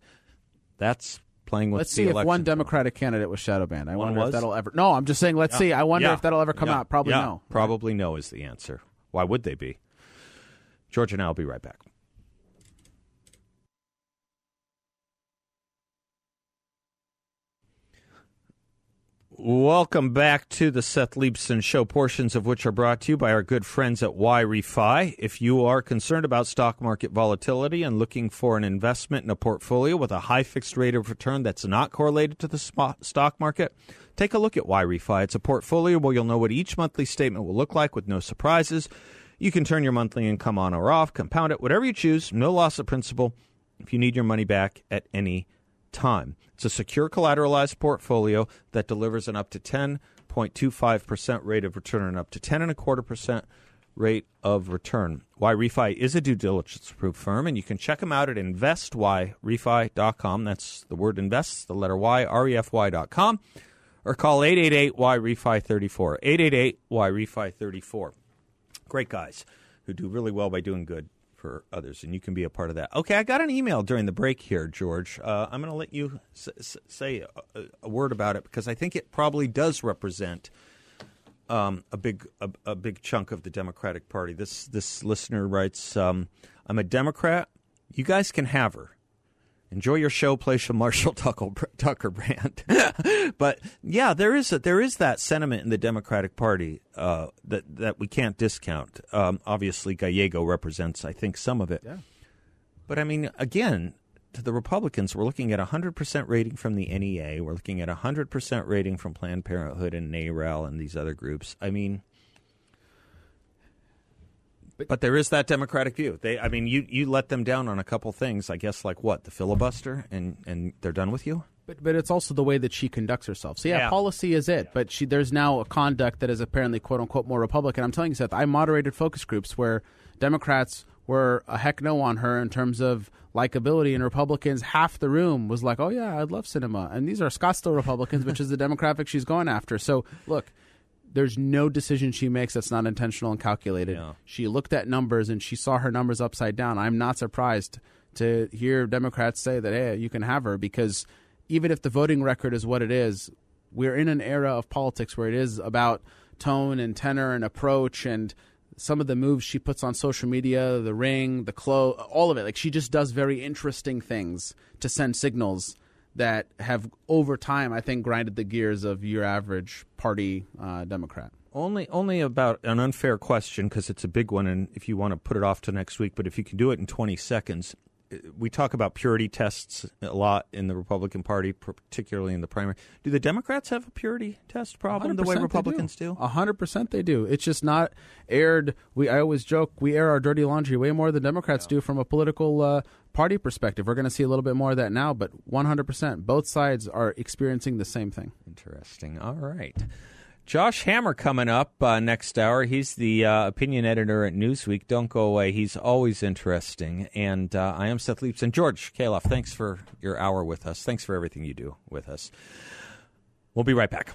That's 0.78 1.20
playing 1.46 1.70
with. 1.70 1.80
Let's 1.80 1.92
see 1.92 2.04
if 2.04 2.14
one 2.14 2.44
Democratic 2.44 2.94
candidate 2.94 3.28
was 3.28 3.40
shadow 3.40 3.66
banned. 3.66 3.90
I 3.90 3.96
one 3.96 4.08
wonder 4.08 4.20
was? 4.20 4.28
if 4.28 4.32
that'll 4.32 4.54
ever. 4.54 4.72
No, 4.74 4.92
I'm 4.92 5.04
just 5.04 5.20
saying. 5.20 5.36
Let's 5.36 5.54
yeah. 5.54 5.58
see. 5.58 5.72
I 5.72 5.82
wonder 5.82 6.08
yeah. 6.08 6.14
if 6.14 6.22
that'll 6.22 6.40
ever 6.40 6.52
come 6.52 6.68
yeah. 6.68 6.80
out. 6.80 6.88
Probably 6.88 7.12
no. 7.12 7.42
Probably 7.48 7.94
no 7.94 8.16
is 8.16 8.30
the 8.30 8.42
answer. 8.42 8.80
Why 9.10 9.24
would 9.24 9.42
they 9.42 9.54
be? 9.54 9.78
George 10.90 11.12
and 11.12 11.22
I 11.22 11.26
will 11.26 11.34
be 11.34 11.44
right 11.44 11.62
back. 11.62 11.78
Welcome 19.44 20.10
back 20.10 20.48
to 20.50 20.70
the 20.70 20.82
Seth 20.82 21.16
Leibsohn 21.16 21.64
Show, 21.64 21.84
portions 21.84 22.36
of 22.36 22.46
which 22.46 22.64
are 22.64 22.70
brought 22.70 23.00
to 23.00 23.12
you 23.12 23.16
by 23.16 23.32
our 23.32 23.42
good 23.42 23.66
friends 23.66 24.00
at 24.00 24.10
YRefy. 24.10 25.16
If 25.18 25.42
you 25.42 25.64
are 25.64 25.82
concerned 25.82 26.24
about 26.24 26.46
stock 26.46 26.80
market 26.80 27.10
volatility 27.10 27.82
and 27.82 27.98
looking 27.98 28.30
for 28.30 28.56
an 28.56 28.62
investment 28.62 29.24
in 29.24 29.30
a 29.30 29.34
portfolio 29.34 29.96
with 29.96 30.12
a 30.12 30.20
high 30.20 30.44
fixed 30.44 30.76
rate 30.76 30.94
of 30.94 31.10
return 31.10 31.42
that's 31.42 31.64
not 31.64 31.90
correlated 31.90 32.38
to 32.38 32.46
the 32.46 32.56
stock 32.56 33.40
market, 33.40 33.74
take 34.14 34.32
a 34.32 34.38
look 34.38 34.56
at 34.56 34.62
YRefy. 34.62 35.24
It's 35.24 35.34
a 35.34 35.40
portfolio 35.40 35.98
where 35.98 36.14
you'll 36.14 36.22
know 36.22 36.38
what 36.38 36.52
each 36.52 36.78
monthly 36.78 37.04
statement 37.04 37.44
will 37.44 37.56
look 37.56 37.74
like 37.74 37.96
with 37.96 38.06
no 38.06 38.20
surprises. 38.20 38.88
You 39.40 39.50
can 39.50 39.64
turn 39.64 39.82
your 39.82 39.90
monthly 39.90 40.28
income 40.28 40.56
on 40.56 40.72
or 40.72 40.92
off, 40.92 41.12
compound 41.12 41.50
it, 41.50 41.60
whatever 41.60 41.84
you 41.84 41.92
choose, 41.92 42.32
no 42.32 42.52
loss 42.52 42.78
of 42.78 42.86
principal 42.86 43.34
if 43.80 43.92
you 43.92 43.98
need 43.98 44.14
your 44.14 44.24
money 44.24 44.44
back 44.44 44.84
at 44.88 45.08
any 45.12 45.42
time. 45.42 45.48
It's 46.54 46.64
a 46.64 46.70
secure 46.70 47.08
collateralized 47.08 47.78
portfolio 47.78 48.48
that 48.72 48.88
delivers 48.88 49.28
an 49.28 49.36
up 49.36 49.50
to 49.50 49.60
10.25% 49.60 51.44
rate 51.44 51.64
of 51.64 51.76
return 51.76 52.08
and 52.08 52.18
up 52.18 52.30
to 52.30 52.40
10 52.40 52.62
and 52.62 52.70
a 52.70 52.74
quarter 52.74 53.02
percent 53.02 53.44
rate 53.94 54.26
of 54.42 54.70
return. 54.70 55.22
YRefy 55.40 55.94
is 55.94 56.14
a 56.14 56.20
due 56.20 56.34
diligence 56.34 56.90
approved 56.90 57.18
firm, 57.18 57.46
and 57.46 57.56
you 57.56 57.62
can 57.62 57.78
check 57.78 58.00
them 58.00 58.12
out 58.12 58.28
at 58.28 58.36
investyrefy.com. 58.36 60.44
That's 60.44 60.84
the 60.88 60.96
word 60.96 61.18
invest, 61.18 61.68
the 61.68 61.74
letter 61.74 61.96
Y, 61.96 62.24
R-E-F-Y.com, 62.24 63.40
or 64.04 64.14
call 64.14 64.42
888 64.42 64.96
YRefy 64.96 65.62
34. 65.62 66.18
888 66.22 66.78
YRefy 66.90 67.54
34. 67.54 68.14
Great 68.88 69.08
guys 69.08 69.44
who 69.84 69.92
do 69.92 70.08
really 70.08 70.32
well 70.32 70.50
by 70.50 70.60
doing 70.60 70.84
good 70.84 71.08
for 71.42 71.64
others, 71.72 72.04
and 72.04 72.14
you 72.14 72.20
can 72.20 72.34
be 72.34 72.44
a 72.44 72.48
part 72.48 72.70
of 72.70 72.76
that. 72.76 72.94
Okay, 72.94 73.16
I 73.16 73.24
got 73.24 73.40
an 73.40 73.50
email 73.50 73.82
during 73.82 74.06
the 74.06 74.12
break 74.12 74.40
here, 74.40 74.68
George. 74.68 75.18
Uh, 75.22 75.48
I'm 75.50 75.60
going 75.60 75.72
to 75.72 75.76
let 75.76 75.92
you 75.92 76.20
s- 76.36 76.48
s- 76.56 76.76
say 76.86 77.26
a, 77.56 77.64
a, 77.82 77.88
word 77.88 78.12
about 78.12 78.36
it 78.36 78.44
because 78.44 78.68
I 78.68 78.74
think 78.74 78.94
it 78.94 79.10
probably 79.10 79.48
does 79.48 79.82
represent 79.82 80.50
um, 81.48 81.82
a 81.90 81.96
big 81.96 82.28
a, 82.40 82.48
a, 82.64 82.76
big 82.76 83.02
chunk 83.02 83.32
of 83.32 83.42
the 83.42 83.50
Democratic 83.50 84.08
Party. 84.08 84.34
This 84.34 84.66
this 84.66 85.02
listener 85.02 85.48
writes, 85.48 85.96
um, 85.96 86.28
"I'm 86.68 86.78
a 86.78 86.84
Democrat. 86.84 87.48
You 87.92 88.04
guys 88.04 88.30
can 88.30 88.44
have 88.44 88.74
her." 88.74 88.96
Enjoy 89.72 89.94
your 89.94 90.10
show, 90.10 90.36
play 90.36 90.58
some 90.58 90.76
Marshall 90.76 91.12
Tucker 91.78 92.10
Band. 92.10 92.64
but 93.38 93.58
yeah, 93.82 94.12
there 94.12 94.36
is 94.36 94.52
a, 94.52 94.58
there 94.58 94.82
is 94.82 94.98
that 94.98 95.18
sentiment 95.18 95.62
in 95.62 95.70
the 95.70 95.78
Democratic 95.78 96.36
Party 96.36 96.82
uh, 96.94 97.28
that 97.44 97.64
that 97.76 97.98
we 97.98 98.06
can't 98.06 98.36
discount. 98.36 99.00
Um, 99.12 99.40
obviously, 99.46 99.94
Gallego 99.94 100.44
represents, 100.44 101.06
I 101.06 101.12
think, 101.12 101.38
some 101.38 101.62
of 101.62 101.70
it. 101.70 101.80
Yeah. 101.84 101.98
But 102.86 102.98
I 102.98 103.04
mean, 103.04 103.30
again, 103.38 103.94
to 104.34 104.42
the 104.42 104.52
Republicans, 104.52 105.16
we're 105.16 105.24
looking 105.24 105.52
at 105.52 105.60
a 105.60 105.64
hundred 105.64 105.96
percent 105.96 106.28
rating 106.28 106.56
from 106.56 106.74
the 106.74 106.86
NEA. 106.86 107.42
We're 107.42 107.54
looking 107.54 107.80
at 107.80 107.88
a 107.88 107.94
hundred 107.94 108.30
percent 108.30 108.66
rating 108.66 108.98
from 108.98 109.14
Planned 109.14 109.46
Parenthood 109.46 109.94
and 109.94 110.12
NARAL 110.12 110.68
and 110.68 110.78
these 110.78 110.96
other 110.96 111.14
groups. 111.14 111.56
I 111.62 111.70
mean 111.70 112.02
but, 114.76 114.88
but 114.88 115.00
there 115.00 115.16
is 115.16 115.28
that 115.30 115.46
Democratic 115.46 115.96
view. 115.96 116.18
They, 116.20 116.38
I 116.38 116.48
mean, 116.48 116.66
you, 116.66 116.86
you 116.88 117.10
let 117.10 117.28
them 117.28 117.44
down 117.44 117.68
on 117.68 117.78
a 117.78 117.84
couple 117.84 118.12
things. 118.12 118.50
I 118.50 118.56
guess 118.56 118.84
like 118.84 119.02
what 119.02 119.24
the 119.24 119.30
filibuster, 119.30 120.06
and 120.10 120.36
and 120.46 120.72
they're 120.80 120.92
done 120.92 121.10
with 121.10 121.26
you. 121.26 121.44
But 121.66 121.82
but 121.82 121.94
it's 121.94 122.10
also 122.10 122.34
the 122.34 122.44
way 122.44 122.58
that 122.58 122.72
she 122.72 122.88
conducts 122.88 123.26
herself. 123.26 123.58
So 123.58 123.68
yeah, 123.68 123.78
yeah. 123.78 123.90
policy 123.90 124.34
is 124.34 124.48
it. 124.48 124.70
But 124.72 124.90
she 124.90 125.04
there's 125.04 125.32
now 125.32 125.60
a 125.60 125.64
conduct 125.64 126.20
that 126.20 126.30
is 126.30 126.40
apparently 126.40 126.80
quote 126.80 127.00
unquote 127.00 127.26
more 127.26 127.40
Republican. 127.40 127.84
I'm 127.84 127.92
telling 127.92 128.12
you, 128.12 128.16
Seth, 128.16 128.32
I 128.32 128.44
moderated 128.44 128.94
focus 128.94 129.24
groups 129.24 129.56
where 129.56 129.82
Democrats 130.18 130.84
were 131.06 131.42
a 131.46 131.58
heck 131.58 131.82
no 131.82 132.00
on 132.00 132.18
her 132.18 132.40
in 132.40 132.48
terms 132.48 132.80
of 132.80 133.10
likability, 133.34 133.94
and 133.94 134.04
Republicans 134.04 134.62
half 134.62 134.98
the 134.98 135.08
room 135.08 135.48
was 135.48 135.62
like, 135.62 135.80
oh 135.80 135.88
yeah, 135.88 136.20
I'd 136.20 136.30
love 136.30 136.44
Sinema, 136.44 136.92
And 136.94 137.08
these 137.08 137.22
are 137.22 137.28
Scottsdale 137.28 137.74
Republicans, 137.74 138.24
which 138.24 138.40
is 138.40 138.50
the 138.50 138.56
demographic 138.58 139.08
she's 139.08 139.24
going 139.24 139.48
after. 139.48 139.78
So 139.78 140.04
look 140.26 140.46
there's 141.12 141.36
no 141.36 141.68
decision 141.68 142.12
she 142.12 142.28
makes 142.28 142.54
that's 142.54 142.70
not 142.70 142.86
intentional 142.86 143.32
and 143.32 143.40
calculated. 143.40 143.96
Yeah. 143.96 144.12
She 144.24 144.48
looked 144.48 144.72
at 144.72 144.88
numbers 144.88 145.28
and 145.28 145.42
she 145.42 145.56
saw 145.56 145.78
her 145.78 145.90
numbers 145.90 146.20
upside 146.20 146.56
down. 146.56 146.78
I'm 146.78 146.98
not 146.98 147.18
surprised 147.18 147.78
to 148.14 148.48
hear 148.52 148.86
Democrats 148.86 149.40
say 149.40 149.60
that, 149.60 149.72
hey, 149.72 149.96
you 149.96 150.08
can 150.08 150.22
have 150.22 150.44
her 150.44 150.58
because 150.58 151.06
even 151.48 151.70
if 151.70 151.82
the 151.82 151.90
voting 151.90 152.22
record 152.22 152.54
is 152.54 152.66
what 152.66 152.82
it 152.82 152.90
is, 152.90 153.30
we're 153.72 153.96
in 153.96 154.08
an 154.08 154.20
era 154.20 154.56
of 154.56 154.68
politics 154.68 155.16
where 155.16 155.28
it 155.28 155.34
is 155.34 155.58
about 155.58 156.02
tone 156.38 156.78
and 156.78 156.96
tenor 156.96 157.34
and 157.34 157.44
approach 157.44 158.04
and 158.04 158.34
some 158.76 159.00
of 159.00 159.06
the 159.06 159.16
moves 159.16 159.44
she 159.44 159.58
puts 159.58 159.84
on 159.84 159.94
social 159.94 160.28
media, 160.28 160.78
the 160.78 160.94
ring, 160.94 161.44
the 161.44 161.52
clothes, 161.52 162.00
all 162.10 162.30
of 162.30 162.38
it. 162.38 162.42
Like 162.42 162.56
she 162.56 162.70
just 162.70 162.90
does 162.90 163.10
very 163.10 163.44
interesting 163.44 164.00
things 164.00 164.54
to 164.80 164.88
send 164.88 165.16
signals 165.16 165.76
that 166.16 166.46
have 166.60 166.90
over 167.08 167.36
time, 167.36 167.72
I 167.72 167.80
think, 167.80 168.02
grinded 168.02 168.36
the 168.36 168.44
gears 168.44 168.84
of 168.84 169.04
your 169.04 169.24
average 169.24 169.84
party 169.96 170.46
uh, 170.60 170.84
Democrat. 170.84 171.32
Only, 171.54 171.88
only 171.90 172.20
about 172.20 172.60
an 172.64 172.80
unfair 172.80 173.18
question 173.18 173.68
because 173.68 173.90
it's 173.90 174.04
a 174.04 174.08
big 174.08 174.30
one, 174.30 174.46
and 174.46 174.68
if 174.74 174.88
you 174.88 174.96
want 174.96 175.12
to 175.12 175.18
put 175.18 175.36
it 175.36 175.42
off 175.42 175.60
to 175.62 175.72
next 175.72 175.98
week, 175.98 176.12
but 176.14 176.26
if 176.26 176.38
you 176.38 176.44
can 176.44 176.56
do 176.56 176.70
it 176.70 176.78
in 176.78 176.86
20 176.86 177.14
seconds, 177.16 177.76
we 178.36 178.50
talk 178.50 178.74
about 178.74 178.94
purity 178.94 179.28
tests 179.28 179.86
a 180.00 180.12
lot 180.14 180.46
in 180.52 180.66
the 180.66 180.74
Republican 180.74 181.22
Party, 181.22 181.52
particularly 181.52 182.34
in 182.34 182.40
the 182.40 182.46
primary. 182.46 182.76
Do 183.02 183.10
the 183.10 183.20
Democrats 183.20 183.70
have 183.70 183.86
a 183.86 183.90
purity 183.90 184.38
test 184.48 184.78
problem 184.78 185.16
the 185.16 185.22
way 185.22 185.36
Republicans 185.36 185.96
do? 185.96 186.16
A 186.20 186.28
hundred 186.28 186.54
percent 186.54 186.90
they 186.90 187.02
do. 187.02 187.24
It's 187.24 187.44
just 187.44 187.64
not 187.64 187.92
aired. 188.28 188.74
We 188.94 189.08
I 189.08 189.20
always 189.20 189.44
joke 189.44 189.72
we 189.80 189.96
air 189.96 190.10
our 190.10 190.20
dirty 190.20 190.44
laundry 190.44 190.76
way 190.76 190.92
more 190.92 191.12
than 191.12 191.22
Democrats 191.22 191.66
do 191.66 191.80
from 191.80 191.98
a 191.98 192.04
political 192.04 192.60
uh, 192.60 192.82
party 193.12 193.38
perspective. 193.38 193.86
We're 193.86 193.94
going 193.94 194.04
to 194.04 194.10
see 194.10 194.22
a 194.22 194.28
little 194.28 194.42
bit 194.42 194.56
more 194.56 194.72
of 194.72 194.76
that 194.76 194.92
now, 194.92 195.14
but 195.14 195.30
one 195.44 195.66
hundred 195.66 195.84
percent, 195.84 196.26
both 196.26 196.46
sides 196.46 196.88
are 196.88 197.14
experiencing 197.16 197.78
the 197.78 197.84
same 197.84 198.10
thing. 198.10 198.32
Interesting. 198.46 199.18
All 199.18 199.34
right. 199.34 199.76
Josh 200.44 200.82
Hammer 200.82 201.14
coming 201.14 201.48
up 201.48 201.80
uh, 201.80 202.00
next 202.00 202.36
hour. 202.36 202.64
He's 202.64 202.96
the 202.96 203.24
uh, 203.24 203.46
opinion 203.46 203.84
editor 203.84 204.24
at 204.24 204.34
Newsweek. 204.34 204.88
Don't 204.88 205.08
go 205.08 205.20
away. 205.20 205.52
He's 205.52 205.76
always 205.76 206.20
interesting. 206.20 207.08
And 207.14 207.54
uh, 207.54 207.74
I 207.76 207.86
am 207.86 208.00
Seth 208.00 208.20
Leibsohn. 208.20 208.42
And 208.42 208.52
George 208.52 208.92
Khalaf, 208.92 209.22
thanks 209.22 209.54
for 209.54 209.78
your 210.00 210.18
hour 210.18 210.42
with 210.42 210.66
us. 210.66 210.82
Thanks 210.82 211.04
for 211.04 211.14
everything 211.14 211.44
you 211.44 211.54
do 211.54 211.76
with 211.88 212.08
us. 212.08 212.32
We'll 213.54 213.64
be 213.64 213.74
right 213.74 213.90
back. 213.90 214.14